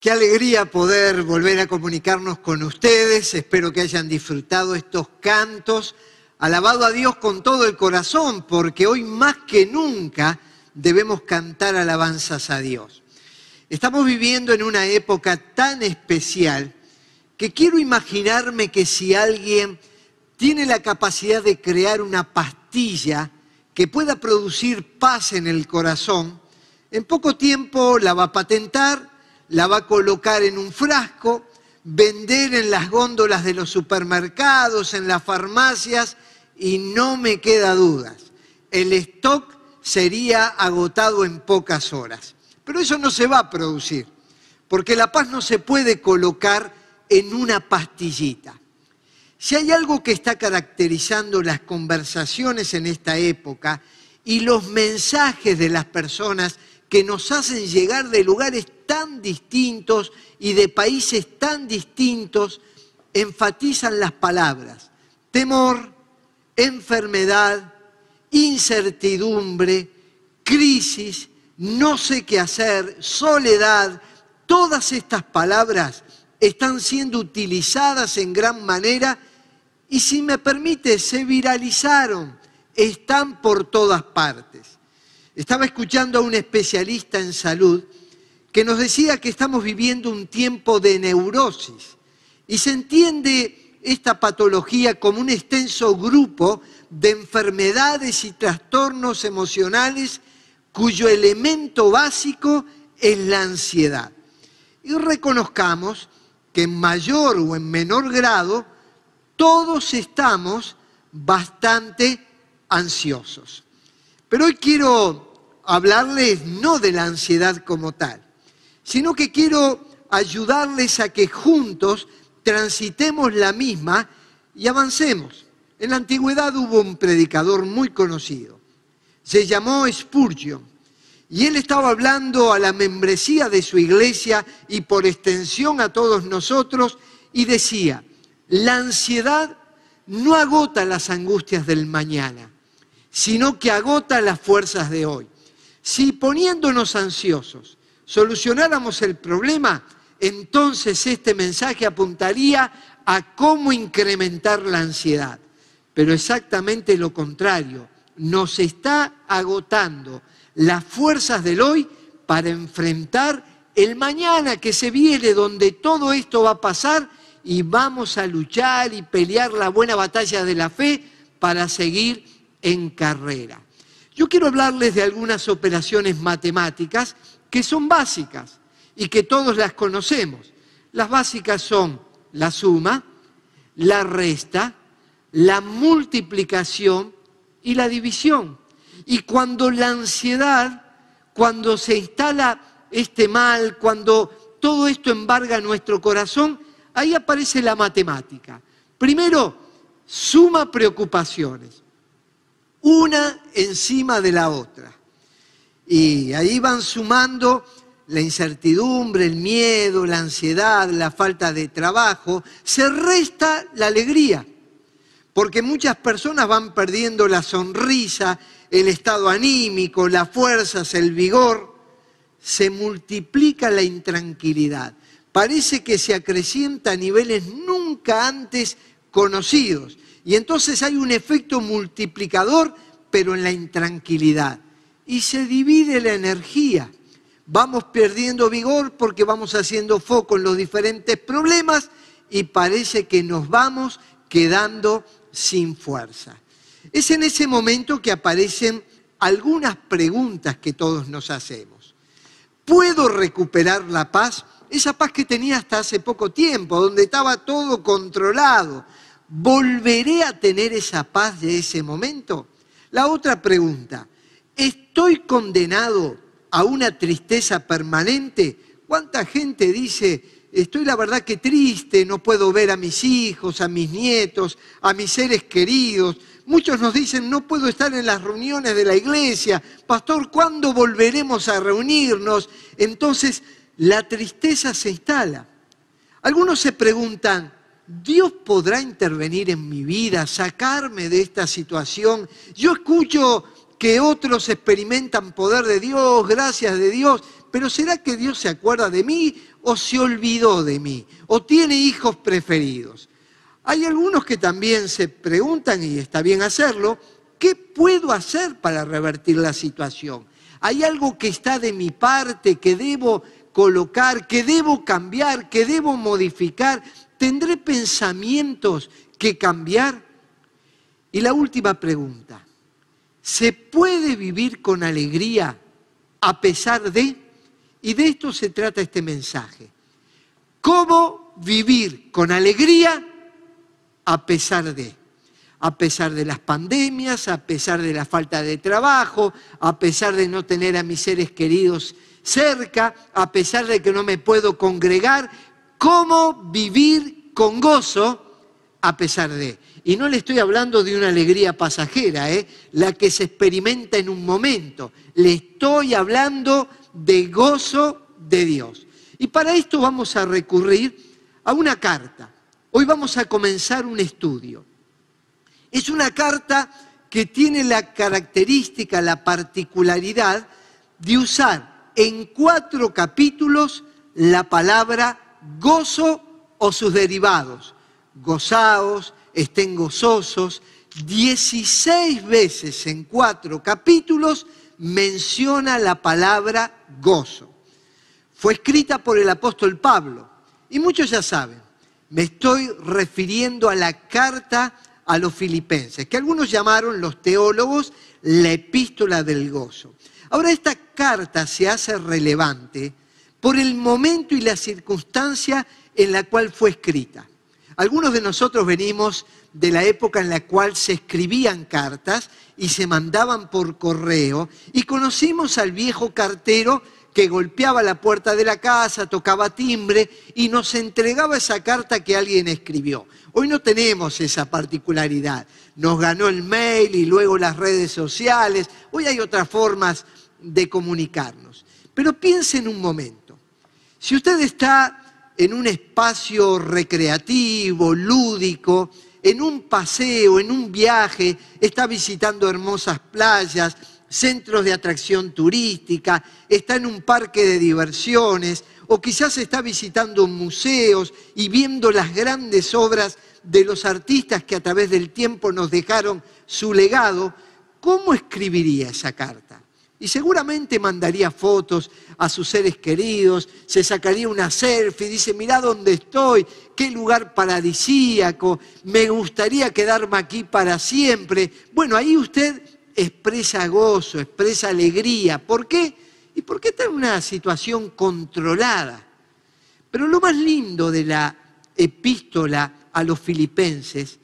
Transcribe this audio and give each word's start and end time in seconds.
Qué 0.00 0.10
alegría 0.10 0.64
poder 0.64 1.24
volver 1.24 1.60
a 1.60 1.66
comunicarnos 1.66 2.38
con 2.38 2.62
ustedes. 2.62 3.34
Espero 3.34 3.70
que 3.70 3.82
hayan 3.82 4.08
disfrutado 4.08 4.74
estos 4.74 5.08
cantos. 5.20 5.94
Alabado 6.38 6.86
a 6.86 6.90
Dios 6.90 7.16
con 7.16 7.42
todo 7.42 7.66
el 7.66 7.76
corazón, 7.76 8.46
porque 8.48 8.86
hoy 8.86 9.02
más 9.02 9.36
que 9.46 9.66
nunca 9.66 10.40
debemos 10.72 11.20
cantar 11.24 11.76
alabanzas 11.76 12.48
a 12.48 12.60
Dios. 12.60 13.02
Estamos 13.68 14.06
viviendo 14.06 14.54
en 14.54 14.62
una 14.62 14.86
época 14.86 15.36
tan 15.36 15.82
especial 15.82 16.72
que 17.36 17.52
quiero 17.52 17.78
imaginarme 17.78 18.68
que 18.68 18.86
si 18.86 19.14
alguien 19.14 19.78
tiene 20.38 20.64
la 20.64 20.80
capacidad 20.80 21.42
de 21.42 21.60
crear 21.60 22.00
una 22.00 22.32
pastilla 22.32 23.30
que 23.74 23.86
pueda 23.86 24.16
producir 24.16 24.98
paz 24.98 25.34
en 25.34 25.46
el 25.46 25.66
corazón, 25.66 26.40
en 26.90 27.04
poco 27.04 27.36
tiempo 27.36 27.98
la 27.98 28.14
va 28.14 28.24
a 28.24 28.32
patentar 28.32 29.09
la 29.50 29.66
va 29.66 29.78
a 29.78 29.86
colocar 29.86 30.42
en 30.42 30.58
un 30.58 30.72
frasco, 30.72 31.46
vender 31.84 32.54
en 32.54 32.70
las 32.70 32.90
góndolas 32.90 33.44
de 33.44 33.54
los 33.54 33.70
supermercados, 33.70 34.94
en 34.94 35.06
las 35.06 35.22
farmacias, 35.22 36.16
y 36.56 36.78
no 36.78 37.16
me 37.16 37.40
queda 37.40 37.74
dudas, 37.74 38.32
el 38.70 38.92
stock 38.92 39.56
sería 39.80 40.46
agotado 40.46 41.24
en 41.24 41.40
pocas 41.40 41.92
horas. 41.92 42.34
Pero 42.64 42.80
eso 42.80 42.98
no 42.98 43.10
se 43.10 43.26
va 43.26 43.38
a 43.38 43.50
producir, 43.50 44.06
porque 44.68 44.94
la 44.94 45.10
paz 45.10 45.28
no 45.28 45.40
se 45.40 45.58
puede 45.58 46.00
colocar 46.00 46.72
en 47.08 47.34
una 47.34 47.66
pastillita. 47.68 48.54
Si 49.38 49.56
hay 49.56 49.72
algo 49.72 50.02
que 50.02 50.12
está 50.12 50.36
caracterizando 50.36 51.42
las 51.42 51.60
conversaciones 51.60 52.74
en 52.74 52.86
esta 52.86 53.16
época 53.16 53.80
y 54.22 54.40
los 54.40 54.68
mensajes 54.68 55.58
de 55.58 55.70
las 55.70 55.86
personas 55.86 56.58
que 56.90 57.02
nos 57.02 57.32
hacen 57.32 57.66
llegar 57.66 58.10
de 58.10 58.22
lugares 58.22 58.66
tan 58.84 59.22
distintos 59.22 60.12
y 60.38 60.52
de 60.52 60.68
países 60.68 61.38
tan 61.38 61.66
distintos, 61.66 62.60
enfatizan 63.14 63.98
las 63.98 64.12
palabras 64.12 64.90
temor, 65.30 65.92
enfermedad, 66.56 67.72
incertidumbre, 68.30 69.88
crisis, 70.42 71.28
no 71.56 71.96
sé 71.96 72.24
qué 72.24 72.40
hacer, 72.40 72.96
soledad. 73.00 74.00
Todas 74.46 74.92
estas 74.92 75.22
palabras 75.22 76.02
están 76.40 76.80
siendo 76.80 77.18
utilizadas 77.18 78.16
en 78.16 78.32
gran 78.32 78.64
manera 78.64 79.18
y 79.88 80.00
si 80.00 80.22
me 80.22 80.38
permite, 80.38 80.98
se 80.98 81.24
viralizaron, 81.24 82.38
están 82.74 83.40
por 83.40 83.64
todas 83.64 84.02
partes. 84.02 84.79
Estaba 85.34 85.64
escuchando 85.64 86.18
a 86.18 86.22
un 86.22 86.34
especialista 86.34 87.18
en 87.18 87.32
salud 87.32 87.84
que 88.50 88.64
nos 88.64 88.78
decía 88.78 89.20
que 89.20 89.28
estamos 89.28 89.62
viviendo 89.62 90.10
un 90.10 90.26
tiempo 90.26 90.80
de 90.80 90.98
neurosis 90.98 91.96
y 92.46 92.58
se 92.58 92.72
entiende 92.72 93.78
esta 93.82 94.18
patología 94.18 94.98
como 94.98 95.20
un 95.20 95.30
extenso 95.30 95.96
grupo 95.96 96.62
de 96.90 97.10
enfermedades 97.10 98.24
y 98.24 98.32
trastornos 98.32 99.24
emocionales 99.24 100.20
cuyo 100.72 101.08
elemento 101.08 101.90
básico 101.90 102.64
es 102.98 103.18
la 103.18 103.42
ansiedad. 103.42 104.12
Y 104.82 104.94
reconozcamos 104.94 106.08
que 106.52 106.62
en 106.62 106.74
mayor 106.74 107.38
o 107.38 107.54
en 107.54 107.70
menor 107.70 108.12
grado 108.12 108.66
todos 109.36 109.94
estamos 109.94 110.76
bastante 111.12 112.26
ansiosos. 112.68 113.64
Pero 114.30 114.44
hoy 114.44 114.54
quiero 114.54 115.60
hablarles 115.64 116.46
no 116.46 116.78
de 116.78 116.92
la 116.92 117.04
ansiedad 117.04 117.64
como 117.64 117.90
tal, 117.90 118.24
sino 118.84 119.12
que 119.12 119.32
quiero 119.32 119.84
ayudarles 120.08 121.00
a 121.00 121.08
que 121.08 121.26
juntos 121.26 122.06
transitemos 122.44 123.34
la 123.34 123.52
misma 123.52 124.08
y 124.54 124.68
avancemos. 124.68 125.46
En 125.80 125.90
la 125.90 125.96
antigüedad 125.96 126.54
hubo 126.54 126.80
un 126.80 126.96
predicador 126.96 127.66
muy 127.66 127.88
conocido, 127.88 128.60
se 129.24 129.48
llamó 129.48 129.90
Spurgeon, 129.90 130.62
y 131.28 131.46
él 131.46 131.56
estaba 131.56 131.90
hablando 131.90 132.52
a 132.52 132.60
la 132.60 132.72
membresía 132.72 133.48
de 133.48 133.62
su 133.62 133.78
iglesia 133.78 134.46
y 134.68 134.82
por 134.82 135.06
extensión 135.06 135.80
a 135.80 135.92
todos 135.92 136.24
nosotros, 136.24 136.98
y 137.32 137.46
decía, 137.46 138.04
la 138.46 138.76
ansiedad 138.76 139.56
no 140.06 140.36
agota 140.36 140.84
las 140.84 141.10
angustias 141.10 141.66
del 141.66 141.86
mañana, 141.86 142.48
sino 143.10 143.58
que 143.58 143.70
agota 143.70 144.20
las 144.20 144.40
fuerzas 144.40 144.90
de 144.90 145.06
hoy. 145.06 145.26
Si 145.82 146.12
poniéndonos 146.12 146.96
ansiosos 146.96 147.78
solucionáramos 148.04 149.02
el 149.02 149.16
problema, 149.16 149.84
entonces 150.18 151.06
este 151.06 151.34
mensaje 151.34 151.86
apuntaría 151.86 153.00
a 153.06 153.34
cómo 153.34 153.72
incrementar 153.72 154.62
la 154.62 154.80
ansiedad. 154.80 155.38
Pero 155.94 156.12
exactamente 156.12 156.96
lo 156.96 157.12
contrario, 157.12 157.88
nos 158.16 158.58
está 158.58 159.24
agotando 159.26 160.22
las 160.54 160.84
fuerzas 160.84 161.42
del 161.42 161.60
hoy 161.60 161.88
para 162.26 162.50
enfrentar 162.50 163.44
el 163.74 163.96
mañana 163.96 164.58
que 164.58 164.72
se 164.72 164.90
viene, 164.90 165.32
donde 165.32 165.72
todo 165.72 166.12
esto 166.12 166.42
va 166.42 166.50
a 166.50 166.60
pasar 166.60 167.08
y 167.42 167.62
vamos 167.62 168.18
a 168.18 168.26
luchar 168.26 168.92
y 168.92 169.02
pelear 169.02 169.52
la 169.52 169.68
buena 169.68 169.94
batalla 169.94 170.44
de 170.44 170.54
la 170.54 170.68
fe 170.68 171.02
para 171.38 171.68
seguir 171.68 172.24
en 172.62 172.90
carrera. 172.90 173.60
Yo 174.14 174.28
quiero 174.28 174.48
hablarles 174.48 174.94
de 174.94 175.02
algunas 175.02 175.48
operaciones 175.48 176.18
matemáticas 176.18 177.16
que 177.48 177.62
son 177.62 177.88
básicas 177.88 178.60
y 178.94 179.08
que 179.08 179.22
todos 179.22 179.56
las 179.56 179.72
conocemos. 179.72 180.52
Las 180.92 181.08
básicas 181.08 181.62
son 181.62 182.00
la 182.32 182.50
suma, 182.50 183.02
la 183.76 184.04
resta, 184.04 184.74
la 185.32 185.60
multiplicación 185.60 187.14
y 187.62 187.74
la 187.74 187.88
división. 187.88 188.58
Y 189.06 189.20
cuando 189.20 189.70
la 189.70 189.88
ansiedad, 189.88 190.84
cuando 191.32 191.78
se 191.78 191.96
instala 191.96 192.86
este 192.90 193.28
mal, 193.28 193.78
cuando 193.78 194.58
todo 194.60 194.88
esto 194.88 195.10
embarga 195.10 195.60
nuestro 195.60 196.00
corazón, 196.00 196.60
ahí 196.92 197.14
aparece 197.14 197.62
la 197.62 197.76
matemática. 197.76 198.60
Primero, 198.98 199.56
suma 200.04 200.70
preocupaciones 200.70 201.82
una 202.82 203.42
encima 203.54 204.20
de 204.20 204.32
la 204.32 204.50
otra. 204.50 204.96
Y 205.86 206.32
ahí 206.32 206.60
van 206.60 206.82
sumando 206.82 207.64
la 208.08 208.20
incertidumbre, 208.20 209.26
el 209.26 209.36
miedo, 209.36 210.04
la 210.04 210.18
ansiedad, 210.18 210.88
la 210.90 211.10
falta 211.10 211.52
de 211.52 211.68
trabajo, 211.68 212.42
se 212.64 212.88
resta 212.88 213.64
la 213.74 213.86
alegría, 213.86 214.44
porque 215.32 215.62
muchas 215.62 215.96
personas 215.96 216.48
van 216.48 216.74
perdiendo 216.74 217.28
la 217.28 217.42
sonrisa, 217.42 218.38
el 218.70 218.88
estado 218.88 219.28
anímico, 219.28 220.08
las 220.08 220.28
fuerzas, 220.30 220.94
el 220.94 221.12
vigor, 221.12 221.74
se 222.40 222.70
multiplica 222.70 223.70
la 223.70 223.82
intranquilidad. 223.82 224.94
Parece 225.30 225.84
que 225.84 225.98
se 225.98 226.14
acrecienta 226.14 226.92
a 226.92 226.96
niveles 226.96 227.46
nunca 227.46 228.26
antes 228.26 228.76
conocidos. 229.10 229.98
Y 230.24 230.34
entonces 230.34 230.82
hay 230.82 230.96
un 230.96 231.10
efecto 231.10 231.60
multiplicador, 231.60 232.74
pero 233.10 233.34
en 233.34 233.42
la 233.42 233.50
intranquilidad. 233.50 234.60
Y 235.06 235.22
se 235.22 235.46
divide 235.46 236.00
la 236.00 236.14
energía. 236.14 236.90
Vamos 237.46 237.84
perdiendo 237.84 238.48
vigor 238.48 238.92
porque 238.92 239.24
vamos 239.24 239.54
haciendo 239.54 239.98
foco 239.98 240.36
en 240.36 240.44
los 240.44 240.56
diferentes 240.56 241.18
problemas 241.18 241.90
y 242.30 242.44
parece 242.44 243.06
que 243.06 243.22
nos 243.22 243.48
vamos 243.48 243.98
quedando 244.28 245.04
sin 245.32 245.76
fuerza. 245.76 246.36
Es 246.92 247.10
en 247.10 247.24
ese 247.24 247.46
momento 247.46 248.00
que 248.00 248.12
aparecen 248.12 248.84
algunas 249.18 249.76
preguntas 249.76 250.56
que 250.58 250.72
todos 250.72 251.08
nos 251.08 251.30
hacemos. 251.30 251.94
¿Puedo 252.64 253.08
recuperar 253.08 253.84
la 253.84 254.10
paz? 254.10 254.44
Esa 254.70 254.92
paz 254.92 255.12
que 255.12 255.24
tenía 255.24 255.56
hasta 255.56 255.80
hace 255.80 256.00
poco 256.00 256.30
tiempo, 256.30 256.80
donde 256.80 257.02
estaba 257.02 257.36
todo 257.36 257.82
controlado, 257.82 258.86
¿volveré 259.30 260.24
a 260.24 260.38
tener 260.38 260.72
esa 260.72 261.04
paz 261.04 261.40
de 261.40 261.58
ese 261.58 261.82
momento? 261.82 262.48
La 262.90 263.06
otra 263.06 263.40
pregunta, 263.40 264.08
¿estoy 264.56 265.20
condenado 265.20 266.18
a 266.50 266.64
una 266.64 266.98
tristeza 266.98 267.64
permanente? 267.66 268.58
¿Cuánta 268.88 269.24
gente 269.24 269.72
dice, 269.72 270.48
estoy 270.52 270.84
la 270.84 270.96
verdad 270.96 271.22
que 271.22 271.36
triste, 271.36 272.04
no 272.04 272.20
puedo 272.20 272.52
ver 272.52 272.72
a 272.72 272.76
mis 272.76 273.04
hijos, 273.04 273.60
a 273.60 273.68
mis 273.68 273.90
nietos, 273.90 274.58
a 274.80 274.92
mis 274.92 275.12
seres 275.12 275.44
queridos? 275.44 276.16
Muchos 276.46 276.80
nos 276.80 276.92
dicen, 276.92 277.30
no 277.30 277.46
puedo 277.46 277.68
estar 277.68 277.94
en 277.94 278.06
las 278.06 278.20
reuniones 278.20 278.74
de 278.74 278.84
la 278.84 278.96
iglesia. 278.96 279.62
Pastor, 279.86 280.32
¿cuándo 280.32 280.74
volveremos 280.74 281.46
a 281.46 281.60
reunirnos? 281.60 282.50
Entonces, 282.76 283.44
la 283.76 284.08
tristeza 284.08 284.74
se 284.74 284.90
instala. 284.90 285.46
Algunos 286.22 286.58
se 286.58 286.72
preguntan, 286.72 287.59
Dios 288.02 288.32
podrá 288.44 288.80
intervenir 288.80 289.50
en 289.50 289.68
mi 289.68 289.82
vida, 289.82 290.24
sacarme 290.24 291.08
de 291.08 291.22
esta 291.22 291.48
situación. 291.48 292.28
Yo 292.54 292.72
escucho 292.72 293.42
que 293.78 293.98
otros 293.98 294.48
experimentan 294.48 295.32
poder 295.32 295.64
de 295.64 295.80
Dios, 295.80 296.28
gracias 296.28 296.78
de 296.78 296.90
Dios, 296.90 297.20
pero 297.50 297.68
¿será 297.68 297.96
que 298.00 298.16
Dios 298.16 298.38
se 298.38 298.48
acuerda 298.48 298.90
de 298.90 299.02
mí 299.02 299.42
o 299.62 299.76
se 299.76 299.98
olvidó 299.98 300.62
de 300.62 300.78
mí? 300.78 301.04
¿O 301.26 301.42
tiene 301.42 301.74
hijos 301.74 302.14
preferidos? 302.14 303.08
Hay 303.64 303.84
algunos 303.84 304.24
que 304.24 304.36
también 304.36 304.88
se 304.88 305.08
preguntan, 305.08 305.82
y 305.82 305.98
está 305.98 306.22
bien 306.22 306.42
hacerlo, 306.42 306.96
¿qué 307.40 307.56
puedo 307.56 308.12
hacer 308.12 308.60
para 308.60 308.84
revertir 308.84 309.36
la 309.36 309.52
situación? 309.52 310.26
¿Hay 310.60 310.84
algo 310.84 311.18
que 311.18 311.26
está 311.26 311.58
de 311.58 311.72
mi 311.72 311.90
parte 311.90 312.56
que 312.56 312.76
debo 312.76 313.24
colocar, 313.52 314.28
que 314.28 314.44
debo 314.44 314.84
cambiar, 314.84 315.48
que 315.48 315.66
debo 315.66 315.96
modificar? 315.96 316.84
¿Tendré 317.20 317.58
pensamientos 317.58 318.88
que 319.18 319.36
cambiar? 319.36 320.02
Y 321.12 321.20
la 321.20 321.34
última 321.34 321.78
pregunta, 321.78 322.42
¿se 323.20 323.52
puede 323.52 324.16
vivir 324.16 324.62
con 324.62 324.82
alegría 324.82 325.54
a 326.18 326.40
pesar 326.40 326.90
de? 326.90 327.14
Y 327.82 327.92
de 327.92 328.06
esto 328.06 328.32
se 328.32 328.48
trata 328.48 328.80
este 328.80 329.02
mensaje. 329.02 329.68
¿Cómo 330.62 331.34
vivir 331.36 332.10
con 332.10 332.32
alegría 332.32 333.06
a 334.06 334.24
pesar 334.24 334.74
de? 334.74 334.96
A 335.58 335.76
pesar 335.76 336.12
de 336.12 336.24
las 336.24 336.38
pandemias, 336.38 337.28
a 337.28 337.36
pesar 337.44 337.82
de 337.82 337.92
la 337.92 338.06
falta 338.06 338.42
de 338.42 338.56
trabajo, 338.56 339.34
a 339.60 339.78
pesar 339.78 340.14
de 340.16 340.26
no 340.26 340.46
tener 340.46 340.74
a 340.74 340.82
mis 340.82 341.02
seres 341.02 341.32
queridos 341.32 341.94
cerca, 342.22 342.94
a 343.14 343.32
pesar 343.32 343.66
de 343.66 343.82
que 343.82 343.92
no 343.92 344.02
me 344.02 344.18
puedo 344.18 344.56
congregar, 344.56 345.30
¿cómo 345.80 346.34
vivir 346.52 347.32
con 347.32 347.58
gozo 347.58 348.22
a 348.82 348.96
pesar 348.98 349.30
de? 349.30 349.58
Y 349.82 349.96
no 349.96 350.10
le 350.10 350.18
estoy 350.18 350.38
hablando 350.38 350.84
de 350.84 350.94
una 350.94 351.08
alegría 351.08 351.56
pasajera, 351.56 352.30
¿eh? 352.30 352.46
la 352.72 352.92
que 352.92 353.10
se 353.10 353.24
experimenta 353.24 353.96
en 353.96 354.10
un 354.10 354.26
momento. 354.26 354.92
Le 355.14 355.32
estoy 355.32 355.94
hablando 355.94 356.68
de 356.92 357.28
gozo 357.28 358.08
de 358.18 358.44
Dios. 358.44 358.86
Y 359.16 359.28
para 359.28 359.56
esto 359.56 359.80
vamos 359.80 360.16
a 360.16 360.26
recurrir 360.26 361.18
a 361.44 361.54
una 361.54 361.80
carta. 361.80 362.30
Hoy 362.72 362.84
vamos 362.84 363.16
a 363.16 363.24
comenzar 363.24 363.86
un 363.86 363.98
estudio. 363.98 364.66
Es 365.72 365.88
una 365.88 366.10
carta 366.10 366.70
que 367.08 367.24
tiene 367.24 367.64
la 367.64 367.94
característica, 367.94 369.00
la 369.00 369.24
particularidad 369.24 370.46
de 370.98 371.16
usar 371.16 371.90
en 371.96 372.26
cuatro 372.26 372.92
capítulos 372.92 373.82
la 374.14 374.44
palabra 374.44 375.29
gozo 375.58 376.22
o 376.58 376.72
sus 376.72 376.92
derivados. 376.92 377.74
Gozaos, 378.14 379.14
estén 379.32 379.74
gozosos. 379.74 380.62
Dieciséis 381.04 382.24
veces 382.24 382.86
en 382.86 383.04
cuatro 383.04 383.62
capítulos 383.62 384.46
menciona 384.78 385.78
la 385.78 386.00
palabra 386.00 386.84
gozo. 387.00 387.48
Fue 388.34 388.54
escrita 388.54 388.98
por 388.98 389.18
el 389.18 389.28
apóstol 389.28 389.78
Pablo. 389.78 390.28
Y 390.68 390.78
muchos 390.78 391.10
ya 391.10 391.22
saben, 391.22 391.60
me 392.10 392.22
estoy 392.22 392.68
refiriendo 392.82 393.68
a 393.68 393.74
la 393.74 393.92
carta 394.08 394.74
a 395.04 395.18
los 395.18 395.34
filipenses, 395.34 396.06
que 396.06 396.16
algunos 396.16 396.50
llamaron 396.50 397.00
los 397.00 397.20
teólogos 397.20 397.92
la 398.22 398.52
epístola 398.52 399.22
del 399.22 399.50
gozo. 399.50 399.94
Ahora 400.30 400.52
esta 400.52 400.74
carta 400.74 401.46
se 401.46 401.68
hace 401.68 401.98
relevante 401.98 402.92
por 403.40 403.58
el 403.58 403.74
momento 403.74 404.34
y 404.34 404.40
la 404.40 404.56
circunstancia 404.56 405.66
en 405.94 406.12
la 406.12 406.24
cual 406.24 406.52
fue 406.52 406.70
escrita. 406.70 407.28
Algunos 407.76 408.12
de 408.12 408.20
nosotros 408.20 408.66
venimos 408.66 409.26
de 409.52 409.70
la 409.70 409.84
época 409.84 410.20
en 410.20 410.28
la 410.28 410.40
cual 410.40 410.76
se 410.76 410.92
escribían 410.92 411.64
cartas 411.64 412.30
y 412.56 412.68
se 412.68 412.86
mandaban 412.86 413.50
por 413.50 413.78
correo 413.78 414.48
y 414.72 414.82
conocimos 414.82 415.58
al 415.58 415.72
viejo 415.72 416.12
cartero 416.12 416.82
que 417.14 417.28
golpeaba 417.28 417.82
la 417.82 418.00
puerta 418.00 418.36
de 418.36 418.44
la 418.44 418.58
casa, 418.58 419.06
tocaba 419.06 419.50
timbre 419.50 420.10
y 420.34 420.48
nos 420.48 420.74
entregaba 420.74 421.36
esa 421.36 421.62
carta 421.62 422.04
que 422.04 422.16
alguien 422.16 422.48
escribió. 422.48 423.06
Hoy 423.32 423.48
no 423.48 423.60
tenemos 423.60 424.20
esa 424.20 424.44
particularidad. 424.44 425.46
Nos 425.76 425.98
ganó 425.98 426.28
el 426.28 426.42
mail 426.42 426.94
y 426.94 427.06
luego 427.06 427.38
las 427.38 427.56
redes 427.56 427.90
sociales. 427.90 428.68
Hoy 428.92 429.06
hay 429.06 429.18
otras 429.20 429.48
formas 429.48 430.04
de 430.40 430.68
comunicarnos. 430.68 431.64
Pero 431.94 432.12
piensen 432.12 432.68
un 432.68 432.80
momento. 432.80 433.19
Si 434.02 434.16
usted 434.16 434.40
está 434.40 435.30
en 435.36 435.52
un 435.52 435.66
espacio 435.66 436.58
recreativo, 436.58 437.94
lúdico, 437.94 438.90
en 439.22 439.42
un 439.42 439.68
paseo, 439.68 440.40
en 440.40 440.50
un 440.50 440.72
viaje, 440.72 441.36
está 441.60 441.86
visitando 441.86 442.48
hermosas 442.48 442.98
playas, 442.98 443.76
centros 444.08 444.64
de 444.64 444.72
atracción 444.72 445.32
turística, 445.32 446.24
está 446.48 446.76
en 446.76 446.86
un 446.86 447.02
parque 447.02 447.44
de 447.44 447.58
diversiones 447.58 448.64
o 448.86 449.02
quizás 449.02 449.36
está 449.36 449.60
visitando 449.60 450.26
museos 450.26 451.12
y 451.34 451.50
viendo 451.50 451.90
las 451.90 452.14
grandes 452.14 452.74
obras 452.74 453.18
de 453.42 453.66
los 453.66 453.84
artistas 453.84 454.44
que 454.44 454.56
a 454.56 454.62
través 454.62 454.88
del 454.88 455.10
tiempo 455.10 455.52
nos 455.52 455.70
dejaron 455.70 456.22
su 456.46 456.72
legado, 456.72 457.34
¿cómo 457.80 458.14
escribiría 458.14 458.88
esa 458.88 459.12
carta? 459.12 459.59
Y 460.02 460.08
seguramente 460.08 460.78
mandaría 460.78 461.30
fotos 461.30 461.90
a 462.16 462.30
sus 462.30 462.48
seres 462.48 462.78
queridos, 462.78 463.46
se 463.66 463.84
sacaría 463.84 464.30
una 464.30 464.50
selfie, 464.50 465.10
dice, 465.10 465.34
mirá 465.34 465.60
dónde 465.60 465.92
estoy, 465.92 466.46
qué 466.74 466.90
lugar 466.90 467.34
paradisíaco, 467.34 468.58
me 468.84 469.10
gustaría 469.10 469.74
quedarme 469.74 470.16
aquí 470.16 470.44
para 470.44 470.78
siempre. 470.78 471.52
Bueno, 471.74 471.96
ahí 471.96 472.16
usted 472.16 472.62
expresa 472.96 473.66
gozo, 473.66 474.18
expresa 474.18 474.70
alegría. 474.70 475.38
¿Por 475.38 475.68
qué? 475.68 475.94
Y 476.34 476.40
porque 476.40 476.68
está 476.68 476.84
en 476.84 476.92
una 476.92 477.20
situación 477.20 477.90
controlada. 477.90 479.06
Pero 479.90 480.08
lo 480.08 480.18
más 480.18 480.34
lindo 480.34 480.90
de 480.90 481.04
la 481.04 481.36
epístola 481.76 482.88
a 482.90 483.04
los 483.04 483.20
filipenses 483.20 484.18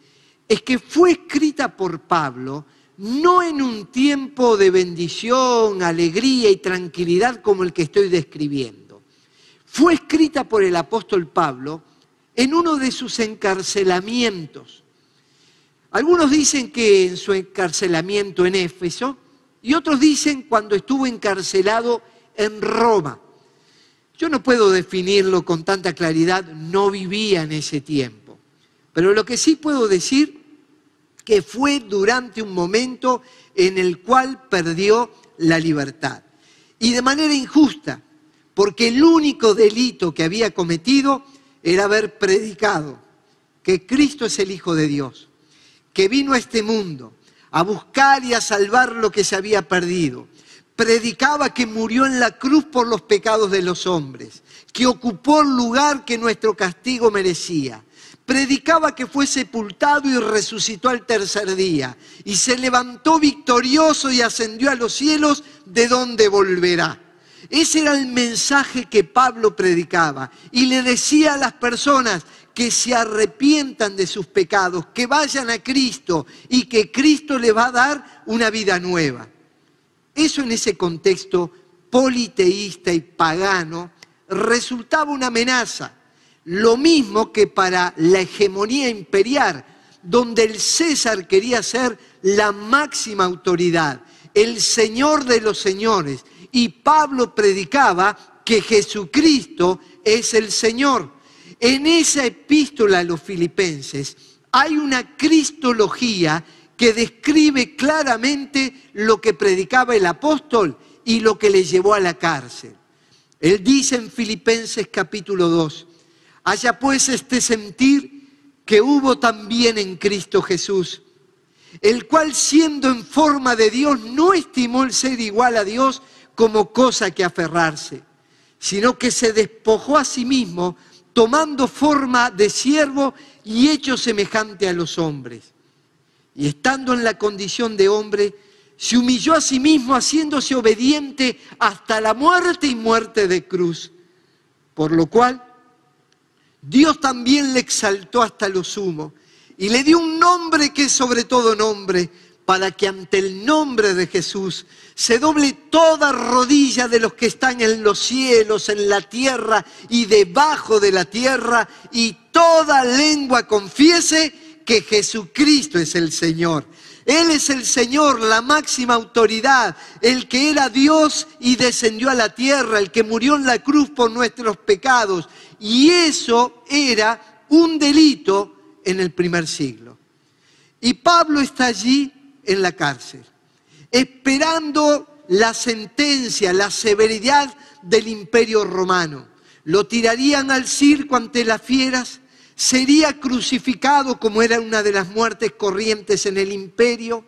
es 0.49 0.63
que 0.63 0.79
fue 0.79 1.13
escrita 1.13 1.77
por 1.77 2.01
Pablo 2.01 2.65
no 2.99 3.43
en 3.43 3.61
un 3.61 3.87
tiempo 3.87 4.57
de 4.57 4.71
bendición, 4.71 5.83
alegría 5.83 6.51
y 6.51 6.57
tranquilidad 6.57 7.43
como 7.43 7.63
el 7.63 7.73
que 7.73 7.83
estoy 7.83 8.09
describiendo. 8.09 9.03
Fue 9.67 9.95
escrita 9.95 10.45
por 10.45 10.65
el 10.65 10.75
apóstol 10.77 11.27
Pablo 11.29 11.83
en 12.35 12.55
uno 12.55 12.77
de 12.77 12.91
sus 12.91 13.19
encarcelamientos. 13.21 14.83
Algunos 15.91 16.31
dicen 16.31 16.71
que 16.71 17.07
en 17.07 17.17
su 17.17 17.33
encarcelamiento 17.33 18.47
en 18.47 18.55
Éfeso 18.55 19.17
y 19.63 19.75
otros 19.75 20.01
dicen 20.01 20.43
cuando 20.43 20.75
estuvo 20.77 21.07
encarcelado 21.07 22.03
en 22.37 22.61
Roma. 22.63 23.19
Yo 24.17 24.29
no 24.29 24.43
puedo 24.43 24.71
definirlo 24.71 25.45
con 25.45 25.65
tanta 25.65 25.93
claridad, 25.93 26.45
no 26.45 26.91
vivía 26.91 27.43
en 27.43 27.53
ese 27.53 27.81
tiempo. 27.81 28.39
Pero 28.93 29.13
lo 29.13 29.25
que 29.27 29.37
sí 29.37 29.57
puedo 29.57 29.89
decir 29.89 30.46
que 31.27 31.43
fue 31.43 31.81
durante 31.81 32.41
un 32.41 32.53
momento 32.53 33.21
en 33.57 33.79
el 33.79 34.01
cual 34.01 34.45
perdió 34.49 35.11
la 35.39 35.59
libertad. 35.59 36.23
Y 36.79 36.93
de 36.93 37.03
manera 37.03 37.35
injusta, 37.35 38.01
porque 38.55 38.89
el 38.89 39.03
único 39.03 39.53
delito 39.53 40.15
que 40.15 40.23
había 40.23 40.53
cometido 40.53 41.25
era 41.65 41.85
haber 41.85 42.17
predicado 42.17 43.01
que 43.65 43.85
Cristo 43.85 44.25
es 44.25 44.39
el 44.39 44.53
Hijo 44.53 44.77
de 44.77 44.87
Dios, 44.87 45.29
que 45.93 46.07
vino 46.07 46.33
a 46.33 46.39
este 46.39 46.63
mundo 46.63 47.13
a 47.51 47.63
buscar 47.63 48.23
y 48.23 48.33
a 48.33 48.41
salvar 48.41 48.93
lo 48.93 49.11
que 49.11 49.25
se 49.25 49.35
había 49.35 49.67
perdido. 49.67 50.29
Predicaba 50.77 51.53
que 51.53 51.67
murió 51.67 52.07
en 52.07 52.21
la 52.21 52.39
cruz 52.39 52.67
por 52.67 52.87
los 52.87 53.03
pecados 53.03 53.51
de 53.51 53.63
los 53.63 53.89
hombres, 53.89 54.45
que 54.73 54.87
ocupó 54.87 55.43
el 55.43 55.57
lugar 55.57 56.05
que 56.05 56.19
nuestro 56.19 56.55
castigo 56.55 57.11
merecía 57.11 57.83
predicaba 58.27 58.95
que 58.95 59.07
fue 59.07 59.27
sepultado 59.27 60.11
y 60.11 60.19
resucitó 60.19 60.89
al 60.89 61.07
tercer 61.07 61.55
día, 61.55 61.97
y 62.25 62.37
se 62.37 62.59
levantó 62.59 63.21
victorioso 63.21 64.11
y 64.11 64.21
ascendió 64.21 64.71
a 64.71 64.75
los 64.75 64.93
cielos, 64.93 65.45
de 65.65 65.87
donde 65.87 66.29
volverá. 66.29 67.01
Ese 67.49 67.81
era 67.81 67.97
el 67.97 68.09
mensaje 68.09 68.87
que 68.87 69.05
Pablo 69.05 69.55
predicaba 69.55 70.33
y 70.51 70.67
le 70.67 70.83
decía 70.83 71.35
a 71.35 71.39
las 71.39 71.53
personas 71.53 72.25
que 72.53 72.73
se 72.73 72.95
arrepientan 72.95 73.95
de 73.95 74.07
sus 74.07 74.27
pecados, 74.27 74.87
que 74.93 75.07
vayan 75.07 75.49
a 75.51 75.63
Cristo 75.63 76.27
y 76.49 76.65
que 76.65 76.91
Cristo 76.91 77.39
le 77.39 77.53
va 77.53 77.67
a 77.67 77.73
dar 77.73 78.23
una 78.27 78.51
vida 78.51 78.81
nueva. 78.81 79.29
Eso 80.15 80.43
en 80.43 80.51
ese 80.51 80.77
contexto 80.77 81.53
politeísta 81.91 82.93
y 82.93 83.01
pagano 83.01 83.93
resultaba 84.29 85.13
una 85.13 85.29
amenaza 85.29 85.93
lo 86.47 86.77
mismo 86.77 87.33
que 87.33 87.49
para 87.49 87.93
la 87.97 88.21
hegemonía 88.21 88.89
imperial, 88.89 89.65
donde 90.03 90.45
el 90.45 90.61
César 90.61 91.27
quería 91.27 91.63
ser 91.63 91.99
la 92.23 92.53
máxima 92.53 93.25
autoridad, 93.25 94.03
el 94.33 94.61
Señor 94.61 95.25
de 95.25 95.41
los 95.41 95.59
señores, 95.59 96.25
y 96.53 96.69
Pablo 96.69 97.35
predicaba 97.35 98.41
que 98.45 98.61
Jesucristo 98.61 99.81
es 100.05 100.35
el 100.35 100.53
Señor. 100.53 101.13
En 101.59 101.87
esa 101.87 102.25
epístola 102.25 103.01
a 103.01 103.05
los 103.05 103.21
filipenses 103.21 104.17
hay 104.53 104.77
una 104.77 105.17
cristología 105.17 106.45
que 106.77 106.93
describe 106.93 107.75
claramente 107.75 108.91
lo 108.93 109.21
que 109.21 109.35
predicaba 109.35 109.97
el 109.97 110.07
apóstol 110.07 110.79
y 111.05 111.21
lo 111.21 111.39
que 111.39 111.51
le 111.51 111.65
llevó 111.65 111.95
a 111.95 112.01
la 112.01 112.15
cárcel. 112.15 112.77
Él 113.41 113.65
dice 113.65 113.97
en 113.97 114.11
Filipenses 114.11 114.89
capítulo 114.93 115.49
2, 115.49 115.87
haya 116.47 116.79
pues 116.79 117.09
este 117.09 117.41
sentir 117.41 118.63
que 118.65 118.81
hubo 118.81 119.19
también 119.19 119.79
en 119.79 119.97
Cristo 119.97 120.41
Jesús, 120.41 121.03
el 121.81 122.07
cual 122.07 122.35
siendo 122.37 122.89
en 122.89 123.05
forma 123.05 123.57
de 123.57 123.69
Dios 123.69 123.99
no 124.01 124.33
estimó 124.33 124.85
el 124.85 124.93
ser 124.93 125.19
igual 125.19 125.57
a 125.57 125.65
Dios 125.65 126.03
como 126.37 126.73
cosa 126.73 127.11
que 127.11 127.25
aferrarse, 127.25 128.05
sino 128.61 128.97
que 128.97 129.11
se 129.11 129.33
despojó 129.33 129.99
a 129.99 130.05
sí 130.05 130.25
mismo, 130.25 130.77
tomando 131.13 131.67
forma 131.67 132.31
de 132.31 132.49
siervo 132.49 133.13
y 133.43 133.69
hecho 133.69 133.97
semejante 133.97 134.69
a 134.69 134.73
los 134.73 134.99
hombres. 134.99 135.53
Y 136.37 136.47
estando 136.47 136.95
en 136.95 137.03
la 137.03 137.19
condición 137.19 137.77
de 137.77 137.89
hombre, 137.89 138.37
se 138.77 138.97
humilló 138.97 139.35
a 139.35 139.41
sí 139.41 139.59
mismo 139.59 139.95
haciéndose 139.95 140.55
obediente 140.55 141.41
hasta 141.59 142.01
la 142.01 142.15
muerte 142.15 142.69
y 142.69 142.77
muerte 142.77 143.27
de 143.27 143.49
cruz. 143.49 143.91
Por 144.75 144.93
lo 144.93 145.07
cual, 145.07 145.43
Dios 146.69 147.01
también 147.01 147.55
le 147.55 147.61
exaltó 147.61 148.23
hasta 148.23 148.49
lo 148.49 148.65
sumo 148.65 149.15
y 149.57 149.69
le 149.69 149.85
dio 149.85 150.01
un 150.01 150.19
nombre 150.19 150.73
que 150.73 150.85
es 150.85 150.93
sobre 150.93 151.23
todo 151.23 151.55
nombre, 151.55 152.11
para 152.45 152.73
que 152.73 152.89
ante 152.89 153.19
el 153.19 153.45
nombre 153.45 153.95
de 153.95 154.07
Jesús 154.09 154.67
se 154.95 155.19
doble 155.19 155.53
toda 155.71 156.13
rodilla 156.13 156.89
de 156.89 157.01
los 157.01 157.15
que 157.15 157.27
están 157.27 157.61
en 157.61 157.83
los 157.83 158.01
cielos, 158.01 158.69
en 158.69 158.89
la 158.89 159.01
tierra 159.01 159.65
y 159.89 160.07
debajo 160.07 160.79
de 160.81 160.93
la 160.93 161.05
tierra, 161.05 161.69
y 161.93 162.13
toda 162.33 162.85
lengua 162.85 163.47
confiese 163.47 164.61
que 164.65 164.83
Jesucristo 164.83 165.79
es 165.79 165.95
el 165.95 166.11
Señor 166.11 166.67
él 167.07 167.31
es 167.31 167.51
el 167.51 167.65
Señor, 167.65 168.21
la 168.21 168.43
máxima 168.43 168.95
autoridad, 168.95 169.77
el 170.01 170.27
que 170.27 170.51
era 170.51 170.69
Dios 170.69 171.29
y 171.39 171.55
descendió 171.55 172.11
a 172.11 172.15
la 172.15 172.35
tierra, 172.35 172.81
el 172.81 172.91
que 172.91 173.05
murió 173.05 173.37
en 173.37 173.47
la 173.47 173.61
cruz 173.61 173.91
por 173.91 174.11
nuestros 174.11 174.57
pecados. 174.57 175.29
Y 175.61 175.91
eso 175.91 176.65
era 176.69 177.45
un 177.49 177.79
delito 177.79 178.79
en 178.85 179.01
el 179.01 179.13
primer 179.13 179.47
siglo. 179.47 179.99
Y 180.81 180.95
Pablo 180.95 181.41
está 181.41 181.67
allí 181.67 182.13
en 182.45 182.63
la 182.63 182.73
cárcel, 182.73 183.25
esperando 183.91 185.25
la 185.29 185.55
sentencia, 185.55 186.53
la 186.53 186.71
severidad 186.71 187.53
del 187.83 188.09
imperio 188.09 188.65
romano. 188.65 189.27
Lo 189.65 189.87
tirarían 189.87 190.51
al 190.51 190.67
circo 190.67 191.17
ante 191.17 191.45
las 191.45 191.61
fieras 191.63 192.21
sería 192.57 193.21
crucificado 193.21 194.19
como 194.19 194.43
era 194.43 194.59
una 194.61 194.83
de 194.83 194.91
las 194.91 195.09
muertes 195.09 195.53
corrientes 195.53 196.25
en 196.27 196.39
el 196.39 196.51
imperio. 196.51 197.25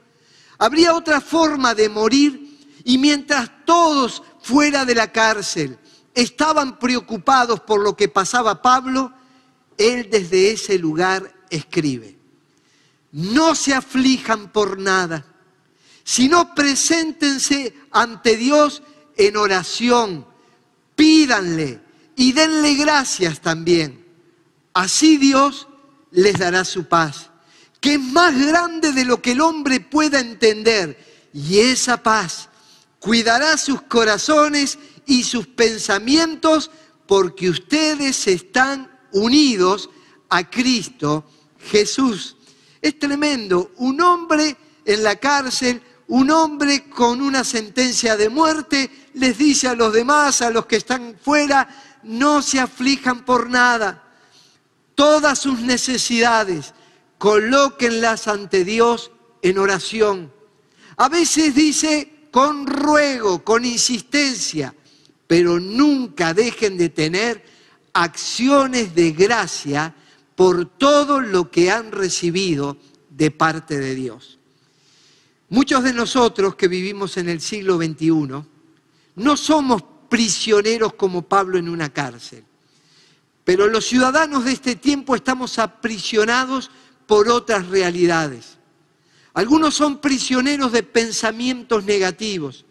Habría 0.56 0.94
otra 0.94 1.20
forma 1.20 1.75
de 1.75 1.88
morir 1.88 2.58
y 2.82 2.97
mientras 2.99 3.50
todos 3.66 4.23
fuera 4.40 4.85
de 4.87 4.94
la 4.94 5.12
cárcel 5.12 5.78
estaban 6.15 6.79
preocupados 6.79 7.61
por 7.61 7.81
lo 7.83 7.97
que 7.97 8.09
pasaba 8.09 8.62
Pablo, 8.62 9.12
él 9.77 10.09
desde 10.11 10.50
ese 10.50 10.79
lugar 10.79 11.35
escribe, 11.50 12.19
no 13.12 13.55
se 13.55 13.75
aflijan 13.75 14.53
por 14.53 14.79
nada, 14.79 15.25
sino 16.05 16.55
preséntense 16.55 17.75
ante 17.91 18.37
Dios 18.37 18.83
en 19.17 19.37
oración, 19.37 20.27
pídanle 20.97 21.81
y 22.17 22.33
denle 22.33 22.75
gracias 22.75 23.41
también 23.41 24.09
Así 24.79 25.17
Dios 25.17 25.67
les 26.12 26.38
dará 26.38 26.65
su 26.65 26.85
paz, 26.85 27.31
que 27.81 27.95
es 27.95 28.00
más 28.00 28.33
grande 28.38 28.93
de 28.93 29.05
lo 29.05 29.21
que 29.21 29.33
el 29.33 29.41
hombre 29.41 29.81
pueda 29.81 30.21
entender. 30.21 31.29
Y 31.33 31.59
esa 31.59 32.00
paz 32.00 32.49
cuidará 33.00 33.57
sus 33.57 33.83
corazones 33.83 34.79
y 35.09 35.25
sus 35.25 35.47
pensamientos 35.49 36.71
porque 37.07 37.50
ustedes 37.50 38.29
están 38.29 38.88
unidos 39.12 39.91
a 40.29 40.49
Cristo 40.49 41.25
Jesús. 41.59 42.37
Es 42.81 42.99
tremendo, 42.99 43.73
un 43.79 44.00
hombre 44.00 44.57
en 44.85 45.03
la 45.03 45.17
cárcel, 45.17 45.83
un 46.07 46.31
hombre 46.31 46.88
con 46.88 47.21
una 47.21 47.43
sentencia 47.43 48.17
de 48.17 48.29
muerte, 48.29 49.09
les 49.15 49.37
dice 49.37 49.67
a 49.67 49.75
los 49.75 49.93
demás, 49.93 50.43
a 50.43 50.50
los 50.50 50.67
que 50.67 50.77
están 50.77 51.17
fuera, 51.21 51.69
no 52.03 52.43
se 52.43 52.61
aflijan 52.61 53.25
por 53.25 53.50
nada 53.50 54.05
todas 54.95 55.38
sus 55.38 55.61
necesidades, 55.61 56.75
colóquenlas 57.19 58.27
ante 58.27 58.65
Dios 58.65 59.12
en 59.43 59.57
oración. 59.59 60.33
A 60.97 61.09
veces 61.09 61.55
dice 61.55 62.29
con 62.33 62.67
ruego, 62.67 63.45
con 63.45 63.65
insistencia, 63.65 64.75
pero 65.28 65.61
nunca 65.61 66.35
dejen 66.35 66.76
de 66.76 66.88
tener 66.88 67.44
acciones 67.92 68.94
de 68.94 69.12
gracia 69.12 69.94
por 70.35 70.64
todo 70.64 71.20
lo 71.20 71.50
que 71.50 71.70
han 71.70 71.92
recibido 71.92 72.78
de 73.11 73.30
parte 73.30 73.78
de 73.78 73.94
Dios. 73.94 74.38
Muchos 75.50 75.85
de 75.85 75.92
nosotros 75.92 76.56
que 76.56 76.66
vivimos 76.66 77.16
en 77.18 77.28
el 77.28 77.40
siglo 77.40 77.76
XXI 77.76 78.42
no 79.16 79.37
somos 79.37 79.82
prisioneros 80.08 80.94
como 80.94 81.23
Pablo 81.23 81.58
en 81.58 81.68
una 81.68 81.92
cárcel. 81.92 82.44
Pero 83.44 83.66
los 83.66 83.87
ciudadanos 83.87 84.44
de 84.44 84.52
este 84.52 84.76
tiempo 84.76 85.14
estamos 85.14 85.58
aprisionados 85.58 86.70
por 87.06 87.28
otras 87.28 87.66
realidades. 87.68 88.58
Algunos 89.35 89.75
son 89.75 90.00
prisioneros 90.00 90.73
de 90.73 90.82
pensamientos 90.82 91.85
negativos. 91.85 92.64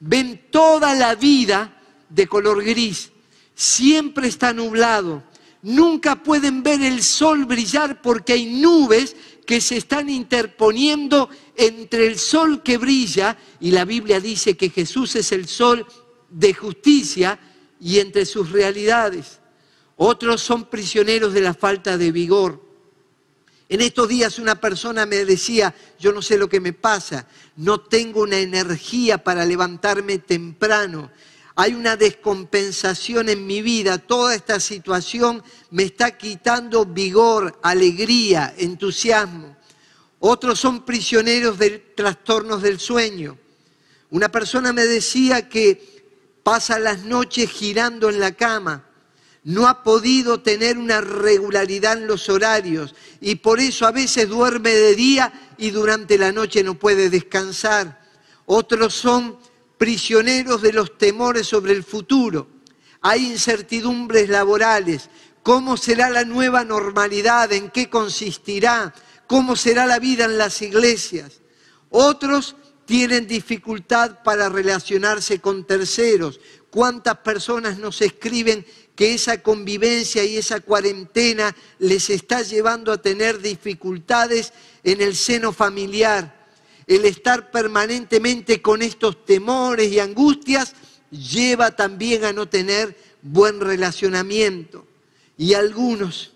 Ven 0.00 0.46
toda 0.50 0.94
la 0.94 1.14
vida 1.14 1.73
de 2.14 2.26
color 2.26 2.62
gris. 2.62 3.10
Siempre 3.54 4.28
está 4.28 4.52
nublado. 4.52 5.22
Nunca 5.62 6.22
pueden 6.22 6.62
ver 6.62 6.82
el 6.82 7.02
sol 7.02 7.44
brillar 7.46 8.02
porque 8.02 8.34
hay 8.34 8.46
nubes 8.46 9.16
que 9.46 9.60
se 9.60 9.76
están 9.76 10.08
interponiendo 10.08 11.28
entre 11.56 12.06
el 12.06 12.18
sol 12.18 12.62
que 12.62 12.78
brilla, 12.78 13.36
y 13.60 13.70
la 13.70 13.84
Biblia 13.84 14.20
dice 14.20 14.56
que 14.56 14.70
Jesús 14.70 15.16
es 15.16 15.32
el 15.32 15.46
sol 15.46 15.86
de 16.30 16.54
justicia, 16.54 17.38
y 17.80 17.98
entre 17.98 18.24
sus 18.24 18.50
realidades. 18.50 19.40
Otros 19.96 20.40
son 20.40 20.64
prisioneros 20.64 21.34
de 21.34 21.42
la 21.42 21.54
falta 21.54 21.98
de 21.98 22.10
vigor. 22.10 22.62
En 23.68 23.80
estos 23.80 24.08
días 24.08 24.38
una 24.38 24.60
persona 24.60 25.06
me 25.06 25.24
decía, 25.24 25.74
yo 25.98 26.12
no 26.12 26.22
sé 26.22 26.38
lo 26.38 26.48
que 26.48 26.60
me 26.60 26.72
pasa, 26.72 27.26
no 27.56 27.80
tengo 27.80 28.22
una 28.22 28.38
energía 28.38 29.22
para 29.22 29.44
levantarme 29.44 30.18
temprano, 30.18 31.10
hay 31.56 31.74
una 31.74 31.96
descompensación 31.96 33.28
en 33.28 33.46
mi 33.46 33.62
vida, 33.62 33.98
toda 33.98 34.34
esta 34.34 34.58
situación 34.58 35.42
me 35.70 35.84
está 35.84 36.16
quitando 36.16 36.84
vigor, 36.84 37.58
alegría, 37.62 38.54
entusiasmo. 38.56 39.56
Otros 40.18 40.58
son 40.58 40.84
prisioneros 40.84 41.58
de 41.58 41.78
trastornos 41.94 42.62
del 42.62 42.80
sueño. 42.80 43.38
Una 44.10 44.30
persona 44.30 44.72
me 44.72 44.84
decía 44.86 45.48
que 45.48 46.40
pasa 46.42 46.78
las 46.78 47.04
noches 47.04 47.50
girando 47.50 48.08
en 48.08 48.20
la 48.20 48.32
cama 48.32 48.84
no 49.44 49.68
ha 49.68 49.82
podido 49.82 50.40
tener 50.40 50.78
una 50.78 51.02
regularidad 51.02 51.98
en 51.98 52.06
los 52.06 52.28
horarios 52.30 52.94
y 53.20 53.36
por 53.36 53.60
eso 53.60 53.86
a 53.86 53.92
veces 53.92 54.28
duerme 54.28 54.70
de 54.70 54.94
día 54.94 55.54
y 55.58 55.70
durante 55.70 56.16
la 56.16 56.32
noche 56.32 56.64
no 56.64 56.74
puede 56.74 57.10
descansar. 57.10 58.02
Otros 58.46 58.94
son 58.94 59.38
prisioneros 59.84 60.62
de 60.62 60.72
los 60.72 60.96
temores 60.96 61.46
sobre 61.46 61.74
el 61.74 61.84
futuro. 61.84 62.48
Hay 63.02 63.26
incertidumbres 63.26 64.30
laborales. 64.30 65.10
¿Cómo 65.42 65.76
será 65.76 66.08
la 66.08 66.24
nueva 66.24 66.64
normalidad? 66.64 67.52
¿En 67.52 67.68
qué 67.68 67.90
consistirá? 67.90 68.94
¿Cómo 69.26 69.56
será 69.56 69.84
la 69.84 69.98
vida 69.98 70.24
en 70.24 70.38
las 70.38 70.62
iglesias? 70.62 71.42
Otros 71.90 72.56
tienen 72.86 73.26
dificultad 73.26 74.22
para 74.22 74.48
relacionarse 74.48 75.38
con 75.42 75.66
terceros. 75.66 76.40
¿Cuántas 76.70 77.18
personas 77.18 77.76
nos 77.76 78.00
escriben 78.00 78.64
que 78.96 79.12
esa 79.12 79.42
convivencia 79.42 80.24
y 80.24 80.38
esa 80.38 80.60
cuarentena 80.60 81.54
les 81.78 82.08
está 82.08 82.40
llevando 82.40 82.90
a 82.90 83.02
tener 83.02 83.38
dificultades 83.38 84.54
en 84.82 85.02
el 85.02 85.14
seno 85.14 85.52
familiar. 85.52 86.33
El 86.86 87.04
estar 87.04 87.50
permanentemente 87.50 88.60
con 88.60 88.82
estos 88.82 89.24
temores 89.24 89.90
y 89.90 90.00
angustias 90.00 90.74
lleva 91.10 91.70
también 91.70 92.24
a 92.24 92.32
no 92.32 92.46
tener 92.46 92.96
buen 93.22 93.60
relacionamiento. 93.60 94.86
Y 95.36 95.54
algunos 95.54 96.32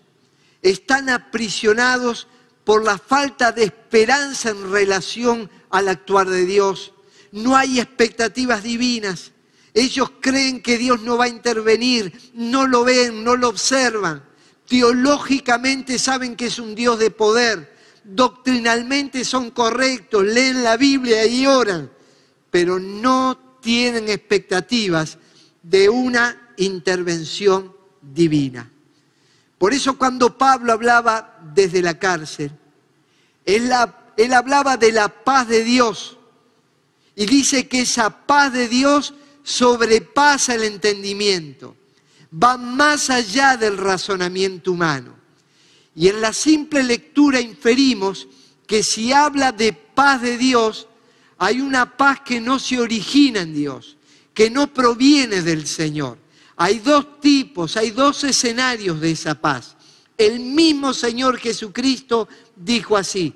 están 0.61 1.09
aprisionados 1.09 2.27
por 2.63 2.83
la 2.83 2.97
falta 2.97 3.51
de 3.51 3.63
esperanza 3.63 4.49
en 4.49 4.71
relación 4.71 5.49
al 5.69 5.87
actuar 5.87 6.29
de 6.29 6.45
Dios. 6.45 6.93
No 7.31 7.55
hay 7.55 7.79
expectativas 7.79 8.63
divinas 8.63 9.31
ellos 9.73 10.11
creen 10.19 10.61
que 10.61 10.77
Dios 10.77 11.01
no 11.01 11.17
va 11.17 11.25
a 11.25 11.29
intervenir, 11.29 12.31
no 12.33 12.67
lo 12.67 12.83
ven, 12.83 13.23
no 13.23 13.35
lo 13.35 13.49
observan. 13.49 14.23
Teológicamente 14.67 15.99
saben 15.99 16.35
que 16.35 16.47
es 16.47 16.59
un 16.59 16.75
Dios 16.75 16.99
de 16.99 17.11
poder. 17.11 17.77
Doctrinalmente 18.03 19.23
son 19.23 19.51
correctos, 19.51 20.23
leen 20.23 20.63
la 20.63 20.77
Biblia 20.77 21.25
y 21.25 21.45
oran, 21.45 21.91
pero 22.49 22.79
no 22.79 23.57
tienen 23.61 24.09
expectativas 24.09 25.17
de 25.61 25.89
una 25.89 26.53
intervención 26.57 27.73
divina. 28.01 28.69
Por 29.57 29.73
eso 29.73 29.97
cuando 29.97 30.37
Pablo 30.37 30.73
hablaba 30.73 31.39
desde 31.53 31.81
la 31.81 31.99
cárcel, 31.99 32.51
él, 33.45 33.69
él, 34.15 34.33
hablaba 34.33 34.77
de 34.77 34.91
la 34.91 35.09
paz 35.09 35.47
de 35.47 35.63
Dios 35.63 36.17
y 37.15 37.25
dice 37.25 37.67
que 37.67 37.81
esa 37.81 38.25
paz 38.25 38.53
de 38.53 38.69
Dios 38.69 39.13
sobrepasa 39.43 40.55
el 40.55 40.63
entendimiento, 40.63 41.75
va 42.31 42.57
más 42.57 43.09
allá 43.09 43.57
del 43.57 43.77
razonamiento 43.77 44.71
humano. 44.71 45.18
Y 45.99 46.07
en 46.07 46.21
la 46.21 46.31
simple 46.31 46.81
lectura 46.81 47.41
inferimos 47.41 48.25
que 48.65 48.83
si 48.83 49.11
habla 49.11 49.51
de 49.51 49.73
paz 49.73 50.21
de 50.21 50.37
Dios, 50.37 50.87
hay 51.37 51.59
una 51.59 51.97
paz 51.97 52.21
que 52.21 52.39
no 52.39 52.57
se 52.57 52.79
origina 52.79 53.41
en 53.41 53.53
Dios, 53.53 53.97
que 54.33 54.49
no 54.49 54.73
proviene 54.73 55.41
del 55.41 55.67
Señor. 55.67 56.17
Hay 56.55 56.79
dos 56.79 57.19
tipos, 57.19 57.75
hay 57.75 57.91
dos 57.91 58.23
escenarios 58.23 59.01
de 59.01 59.11
esa 59.11 59.35
paz. 59.35 59.75
El 60.17 60.39
mismo 60.39 60.93
Señor 60.93 61.37
Jesucristo 61.37 62.29
dijo 62.55 62.95
así, 62.95 63.33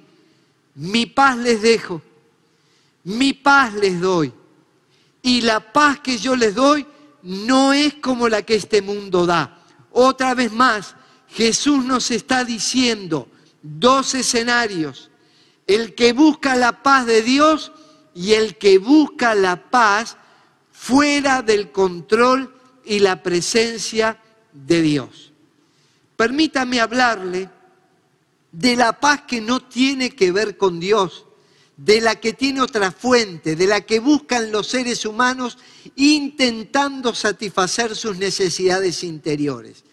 mi 0.75 1.05
paz 1.05 1.35
les 1.35 1.61
dejo, 1.61 2.01
mi 3.03 3.33
paz 3.33 3.73
les 3.73 3.99
doy. 3.99 4.31
Y 5.21 5.41
la 5.41 5.73
paz 5.73 5.99
que 5.99 6.17
yo 6.17 6.33
les 6.33 6.55
doy 6.55 6.87
no 7.23 7.73
es 7.73 7.95
como 7.95 8.29
la 8.29 8.41
que 8.41 8.55
este 8.55 8.81
mundo 8.81 9.25
da. 9.25 9.61
Otra 9.91 10.33
vez 10.33 10.49
más, 10.49 10.95
Jesús 11.33 11.83
nos 11.83 12.11
está 12.11 12.45
diciendo 12.45 13.27
dos 13.63 14.13
escenarios. 14.13 15.09
El 15.65 15.95
que 15.95 16.13
busca 16.13 16.55
la 16.55 16.83
paz 16.83 17.05
de 17.05 17.23
Dios 17.23 17.71
y 18.13 18.33
el 18.33 18.57
que 18.57 18.77
busca 18.77 19.33
la 19.33 19.69
paz 19.71 20.17
fuera 20.71 21.41
del 21.41 21.71
control 21.71 22.53
y 22.85 22.99
la 22.99 23.23
presencia 23.23 24.21
de 24.51 24.81
Dios. 24.81 25.31
Permítame 26.15 26.79
hablarle 26.79 27.49
de 28.51 28.75
la 28.75 28.99
paz 28.99 29.23
que 29.27 29.41
no 29.41 29.61
tiene 29.61 30.11
que 30.11 30.31
ver 30.31 30.57
con 30.57 30.79
Dios, 30.79 31.25
de 31.77 32.01
la 32.01 32.19
que 32.19 32.33
tiene 32.33 32.61
otra 32.61 32.91
fuente, 32.91 33.55
de 33.55 33.65
la 33.65 33.81
que 33.81 33.99
buscan 33.99 34.51
los 34.51 34.67
seres 34.67 35.05
humanos 35.05 35.57
intentando 35.95 37.15
satisfacer 37.15 37.95
sus 37.95 38.17
necesidades 38.17 39.03
interiores. 39.03 39.83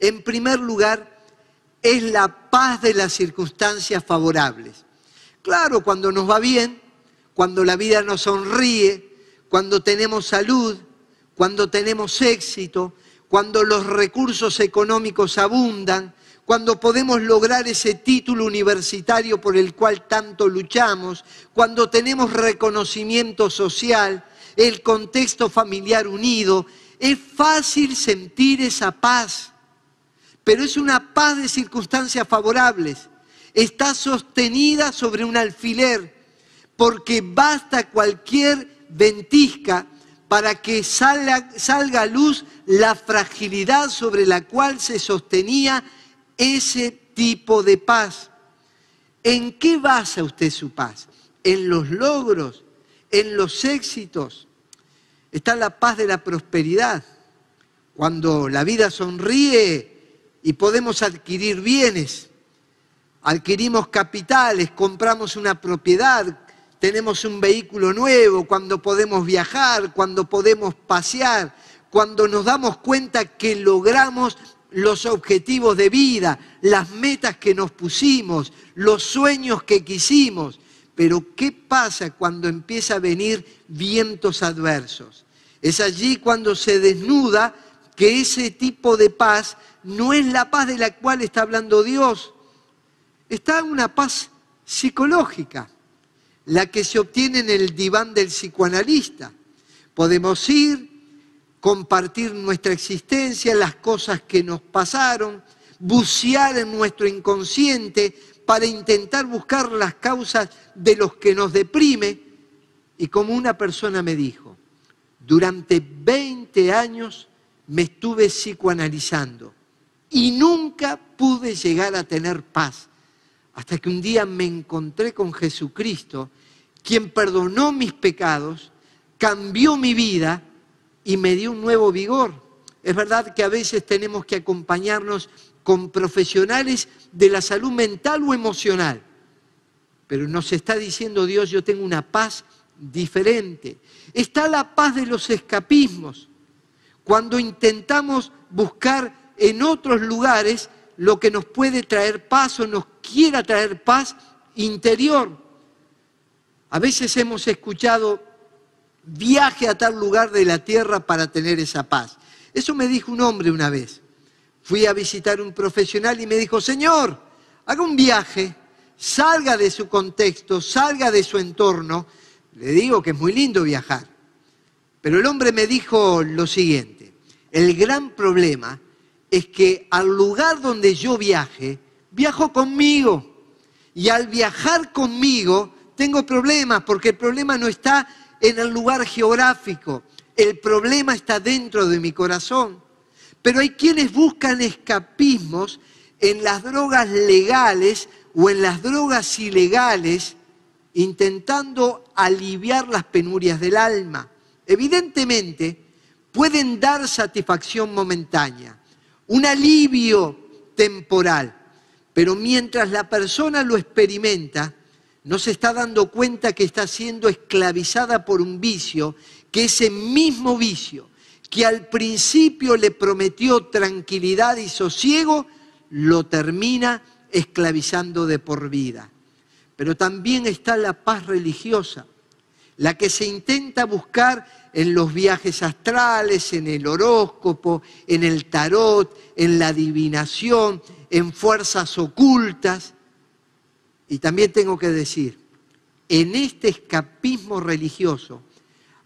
En 0.00 0.22
primer 0.22 0.58
lugar, 0.60 1.18
es 1.82 2.02
la 2.02 2.50
paz 2.50 2.82
de 2.82 2.94
las 2.94 3.12
circunstancias 3.12 4.04
favorables. 4.04 4.84
Claro, 5.42 5.82
cuando 5.82 6.12
nos 6.12 6.28
va 6.28 6.38
bien, 6.38 6.80
cuando 7.34 7.64
la 7.64 7.76
vida 7.76 8.02
nos 8.02 8.22
sonríe, 8.22 9.16
cuando 9.48 9.82
tenemos 9.82 10.26
salud, 10.26 10.76
cuando 11.34 11.70
tenemos 11.70 12.20
éxito, 12.20 12.94
cuando 13.28 13.62
los 13.62 13.86
recursos 13.86 14.58
económicos 14.60 15.38
abundan, 15.38 16.14
cuando 16.44 16.80
podemos 16.80 17.20
lograr 17.20 17.68
ese 17.68 17.94
título 17.94 18.46
universitario 18.46 19.40
por 19.40 19.56
el 19.56 19.74
cual 19.74 20.08
tanto 20.08 20.48
luchamos, 20.48 21.24
cuando 21.52 21.90
tenemos 21.90 22.32
reconocimiento 22.32 23.50
social, 23.50 24.24
el 24.56 24.82
contexto 24.82 25.50
familiar 25.50 26.08
unido, 26.08 26.66
es 26.98 27.18
fácil 27.18 27.94
sentir 27.94 28.62
esa 28.62 28.90
paz, 28.90 29.52
pero 30.48 30.64
es 30.64 30.78
una 30.78 31.12
paz 31.12 31.36
de 31.36 31.46
circunstancias 31.46 32.26
favorables. 32.26 33.10
Está 33.52 33.92
sostenida 33.92 34.92
sobre 34.92 35.22
un 35.22 35.36
alfiler, 35.36 36.14
porque 36.74 37.20
basta 37.22 37.90
cualquier 37.90 38.86
ventisca 38.88 39.86
para 40.26 40.54
que 40.54 40.82
salga, 40.82 41.50
salga 41.54 42.00
a 42.00 42.06
luz 42.06 42.46
la 42.64 42.94
fragilidad 42.94 43.90
sobre 43.90 44.24
la 44.24 44.40
cual 44.40 44.80
se 44.80 44.98
sostenía 44.98 45.84
ese 46.38 46.92
tipo 46.92 47.62
de 47.62 47.76
paz. 47.76 48.30
¿En 49.22 49.52
qué 49.52 49.76
basa 49.76 50.24
usted 50.24 50.50
su 50.50 50.70
paz? 50.70 51.08
¿En 51.44 51.68
los 51.68 51.90
logros? 51.90 52.64
¿En 53.10 53.36
los 53.36 53.66
éxitos? 53.66 54.48
Está 55.30 55.54
la 55.56 55.78
paz 55.78 55.98
de 55.98 56.06
la 56.06 56.24
prosperidad. 56.24 57.04
Cuando 57.94 58.48
la 58.48 58.64
vida 58.64 58.90
sonríe 58.90 59.97
y 60.48 60.54
podemos 60.54 61.02
adquirir 61.02 61.60
bienes, 61.60 62.30
adquirimos 63.20 63.88
capitales, 63.88 64.70
compramos 64.70 65.36
una 65.36 65.60
propiedad, 65.60 66.40
tenemos 66.78 67.26
un 67.26 67.38
vehículo 67.38 67.92
nuevo, 67.92 68.46
cuando 68.46 68.80
podemos 68.80 69.26
viajar, 69.26 69.92
cuando 69.92 70.24
podemos 70.24 70.74
pasear, 70.74 71.54
cuando 71.90 72.26
nos 72.26 72.46
damos 72.46 72.78
cuenta 72.78 73.26
que 73.26 73.56
logramos 73.56 74.38
los 74.70 75.04
objetivos 75.04 75.76
de 75.76 75.90
vida, 75.90 76.38
las 76.62 76.88
metas 76.92 77.36
que 77.36 77.54
nos 77.54 77.70
pusimos, 77.70 78.50
los 78.74 79.02
sueños 79.02 79.64
que 79.64 79.84
quisimos. 79.84 80.60
Pero 80.94 81.26
¿qué 81.36 81.52
pasa 81.52 82.12
cuando 82.12 82.48
empieza 82.48 82.94
a 82.94 83.00
venir 83.00 83.44
vientos 83.68 84.42
adversos? 84.42 85.26
Es 85.60 85.78
allí 85.80 86.16
cuando 86.16 86.54
se 86.54 86.80
desnuda 86.80 87.54
que 87.98 88.20
ese 88.20 88.52
tipo 88.52 88.96
de 88.96 89.10
paz 89.10 89.56
no 89.82 90.12
es 90.12 90.24
la 90.24 90.52
paz 90.52 90.68
de 90.68 90.78
la 90.78 90.94
cual 90.94 91.20
está 91.20 91.42
hablando 91.42 91.82
Dios. 91.82 92.32
Está 93.28 93.64
una 93.64 93.92
paz 93.92 94.30
psicológica 94.64 95.68
la 96.44 96.66
que 96.66 96.84
se 96.84 97.00
obtiene 97.00 97.40
en 97.40 97.50
el 97.50 97.74
diván 97.74 98.14
del 98.14 98.28
psicoanalista. 98.28 99.32
Podemos 99.94 100.48
ir, 100.48 100.88
compartir 101.58 102.32
nuestra 102.34 102.72
existencia, 102.72 103.56
las 103.56 103.74
cosas 103.74 104.22
que 104.22 104.44
nos 104.44 104.60
pasaron, 104.60 105.42
bucear 105.80 106.56
en 106.56 106.70
nuestro 106.70 107.08
inconsciente 107.08 108.16
para 108.46 108.64
intentar 108.64 109.26
buscar 109.26 109.72
las 109.72 109.94
causas 109.94 110.48
de 110.76 110.94
los 110.94 111.16
que 111.16 111.34
nos 111.34 111.52
deprime. 111.52 112.20
Y 112.96 113.08
como 113.08 113.34
una 113.34 113.58
persona 113.58 114.04
me 114.04 114.14
dijo, 114.14 114.56
durante 115.18 115.82
20 115.84 116.72
años 116.72 117.28
me 117.68 117.82
estuve 117.82 118.28
psicoanalizando 118.28 119.54
y 120.10 120.32
nunca 120.32 120.96
pude 120.96 121.54
llegar 121.54 121.94
a 121.94 122.04
tener 122.04 122.42
paz 122.42 122.88
hasta 123.54 123.78
que 123.78 123.88
un 123.88 124.00
día 124.00 124.24
me 124.24 124.44
encontré 124.44 125.12
con 125.12 125.32
Jesucristo, 125.32 126.30
quien 126.82 127.10
perdonó 127.10 127.72
mis 127.72 127.92
pecados, 127.92 128.72
cambió 129.18 129.76
mi 129.76 129.94
vida 129.94 130.42
y 131.04 131.16
me 131.16 131.34
dio 131.34 131.50
un 131.50 131.60
nuevo 131.60 131.90
vigor. 131.90 132.32
Es 132.82 132.94
verdad 132.94 133.34
que 133.34 133.42
a 133.42 133.48
veces 133.48 133.84
tenemos 133.84 134.24
que 134.24 134.36
acompañarnos 134.36 135.28
con 135.62 135.90
profesionales 135.90 136.88
de 137.10 137.28
la 137.28 137.42
salud 137.42 137.72
mental 137.72 138.22
o 138.22 138.32
emocional, 138.32 139.02
pero 140.06 140.26
nos 140.28 140.52
está 140.52 140.76
diciendo 140.76 141.26
Dios, 141.26 141.50
yo 141.50 141.62
tengo 141.62 141.84
una 141.84 142.00
paz 142.00 142.44
diferente. 142.78 143.78
Está 144.14 144.48
la 144.48 144.74
paz 144.74 144.94
de 144.94 145.04
los 145.04 145.28
escapismos, 145.30 146.27
cuando 147.08 147.38
intentamos 147.38 148.32
buscar 148.50 149.32
en 149.38 149.62
otros 149.62 150.02
lugares 150.02 150.68
lo 150.98 151.18
que 151.18 151.30
nos 151.30 151.46
puede 151.46 151.82
traer 151.82 152.28
paz 152.28 152.60
o 152.60 152.66
nos 152.66 152.84
quiera 153.00 153.42
traer 153.42 153.82
paz 153.82 154.14
interior. 154.56 155.30
A 156.68 156.78
veces 156.78 157.16
hemos 157.16 157.48
escuchado 157.48 158.22
viaje 159.04 159.68
a 159.68 159.78
tal 159.78 159.98
lugar 159.98 160.30
de 160.32 160.44
la 160.44 160.62
tierra 160.62 161.00
para 161.00 161.32
tener 161.32 161.58
esa 161.58 161.82
paz. 161.82 162.18
Eso 162.52 162.74
me 162.74 162.86
dijo 162.86 163.10
un 163.10 163.22
hombre 163.22 163.50
una 163.50 163.70
vez. 163.70 164.02
Fui 164.62 164.84
a 164.84 164.92
visitar 164.92 165.40
un 165.40 165.54
profesional 165.54 166.20
y 166.20 166.26
me 166.26 166.36
dijo, 166.36 166.60
Señor, 166.60 167.18
haga 167.64 167.82
un 167.82 167.96
viaje, 167.96 168.54
salga 168.98 169.56
de 169.56 169.70
su 169.70 169.88
contexto, 169.88 170.60
salga 170.60 171.10
de 171.10 171.22
su 171.22 171.38
entorno. 171.38 172.04
Le 172.56 172.72
digo 172.72 173.00
que 173.00 173.12
es 173.12 173.18
muy 173.18 173.32
lindo 173.32 173.62
viajar. 173.62 174.18
Pero 175.00 175.20
el 175.20 175.26
hombre 175.26 175.52
me 175.52 175.66
dijo 175.66 176.22
lo 176.22 176.46
siguiente, 176.46 176.97
el 177.58 177.74
gran 177.74 178.10
problema 178.10 178.80
es 179.28 179.46
que 179.46 179.88
al 179.90 180.06
lugar 180.06 180.60
donde 180.60 180.94
yo 180.94 181.18
viaje, 181.18 181.76
viajo 182.12 182.52
conmigo. 182.52 183.34
Y 183.94 184.10
al 184.10 184.28
viajar 184.28 184.92
conmigo, 184.92 185.74
tengo 185.96 186.24
problemas, 186.24 186.84
porque 186.84 187.08
el 187.08 187.16
problema 187.16 187.58
no 187.58 187.66
está 187.66 188.06
en 188.40 188.60
el 188.60 188.68
lugar 188.68 189.04
geográfico, 189.04 190.04
el 190.36 190.60
problema 190.60 191.16
está 191.16 191.40
dentro 191.40 191.88
de 191.88 191.98
mi 191.98 192.12
corazón. 192.12 192.80
Pero 193.42 193.58
hay 193.58 193.70
quienes 193.70 194.12
buscan 194.12 194.60
escapismos 194.60 195.80
en 196.20 196.44
las 196.44 196.62
drogas 196.62 197.08
legales 197.08 198.08
o 198.36 198.50
en 198.50 198.62
las 198.62 198.84
drogas 198.84 199.36
ilegales, 199.40 200.36
intentando 200.94 202.04
aliviar 202.14 202.86
las 202.86 203.02
penurias 203.02 203.58
del 203.58 203.76
alma. 203.76 204.30
Evidentemente, 204.64 205.87
pueden 206.32 206.80
dar 206.80 207.06
satisfacción 207.08 207.94
momentánea, 207.94 208.78
un 209.26 209.46
alivio 209.46 210.48
temporal. 210.74 211.54
Pero 212.12 212.34
mientras 212.34 212.90
la 212.90 213.08
persona 213.08 213.62
lo 213.62 213.76
experimenta, 213.76 214.74
no 215.24 215.38
se 215.38 215.50
está 215.50 215.72
dando 215.72 216.10
cuenta 216.10 216.52
que 216.52 216.64
está 216.64 216.86
siendo 216.86 217.28
esclavizada 217.28 218.24
por 218.24 218.40
un 218.40 218.60
vicio, 218.60 219.14
que 219.50 219.64
ese 219.64 219.90
mismo 219.90 220.56
vicio, 220.56 221.10
que 221.50 221.66
al 221.66 221.88
principio 221.88 222.76
le 222.76 222.90
prometió 222.90 223.66
tranquilidad 223.66 224.56
y 224.56 224.68
sosiego, 224.68 225.46
lo 225.90 226.26
termina 226.26 227.02
esclavizando 227.30 228.26
de 228.26 228.38
por 228.38 228.68
vida. 228.68 229.10
Pero 229.76 229.96
también 229.96 230.46
está 230.46 230.76
la 230.76 230.92
paz 231.04 231.26
religiosa, 231.26 232.06
la 232.76 232.96
que 232.96 233.10
se 233.10 233.26
intenta 233.26 233.84
buscar 233.84 234.57
en 234.72 234.94
los 234.94 235.12
viajes 235.12 235.62
astrales, 235.62 236.52
en 236.52 236.66
el 236.66 236.86
horóscopo, 236.86 237.82
en 238.06 238.24
el 238.24 238.46
tarot, 238.46 239.16
en 239.36 239.58
la 239.58 239.68
adivinación, 239.68 240.82
en 241.10 241.32
fuerzas 241.32 241.98
ocultas. 241.98 242.94
Y 244.08 244.18
también 244.18 244.52
tengo 244.52 244.78
que 244.78 244.88
decir, 244.88 245.38
en 246.08 246.34
este 246.34 246.68
escapismo 246.68 247.60
religioso, 247.60 248.42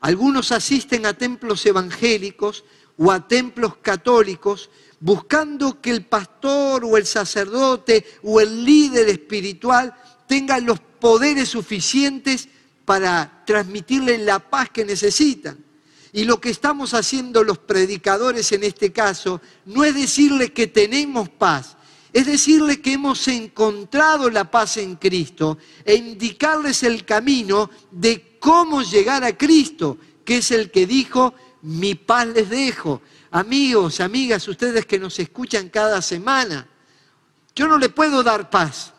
algunos 0.01 0.53
asisten 0.53 1.07
a 1.07 1.15
templos 1.15 1.65
evangélicos 1.67 2.65
o 2.97 3.11
a 3.11 3.27
templos 3.27 3.77
católicos 3.77 4.71
buscando 5.01 5.81
que 5.81 5.91
el 5.91 6.07
pastor 6.07 6.85
o 6.85 6.97
el 6.97 7.07
sacerdote 7.07 8.05
o 8.23 8.41
el 8.41 8.65
líder 8.65 9.09
espiritual 9.09 9.95
tengan 10.29 10.65
los 10.65 10.79
poderes 10.79 11.49
suficientes 11.49 12.49
para 12.85 13.43
transmitirle 13.47 14.19
la 14.19 14.39
paz 14.39 14.71
que 14.71 14.85
necesitan. 14.85 15.59
Y 16.13 16.25
lo 16.25 16.41
que 16.41 16.51
estamos 16.51 16.93
haciendo 16.93 17.43
los 17.43 17.59
predicadores 17.59 18.53
en 18.53 18.65
este 18.65 18.93
caso 18.93 19.41
no 19.65 19.83
es 19.85 19.95
decirle 19.95 20.53
que 20.53 20.67
tenemos 20.67 21.29
paz, 21.31 21.77
es 22.13 22.27
decirle 22.27 22.83
que 22.83 22.93
hemos 22.93 23.27
encontrado 23.29 24.29
la 24.29 24.51
paz 24.51 24.77
en 24.77 24.97
Cristo 24.97 25.57
e 25.85 25.95
indicarles 25.95 26.83
el 26.83 27.07
camino 27.07 27.71
de 27.91 28.37
cómo 28.39 28.83
llegar 28.83 29.25
a 29.25 29.37
Cristo, 29.37 29.97
que 30.25 30.39
es 30.39 30.51
el 30.51 30.71
que 30.71 30.87
dijo, 30.87 31.35
mi 31.63 31.95
paz 31.95 32.27
les 32.27 32.51
dejo. 32.51 33.01
Amigos, 33.31 34.01
amigas, 34.01 34.47
ustedes 34.49 34.85
que 34.85 34.99
nos 34.99 35.19
escuchan 35.19 35.71
cada 35.71 36.03
semana, 36.03 36.69
yo 37.55 37.67
no 37.67 37.79
les 37.79 37.89
puedo 37.89 38.23
dar 38.23 38.51
paz. 38.51 38.92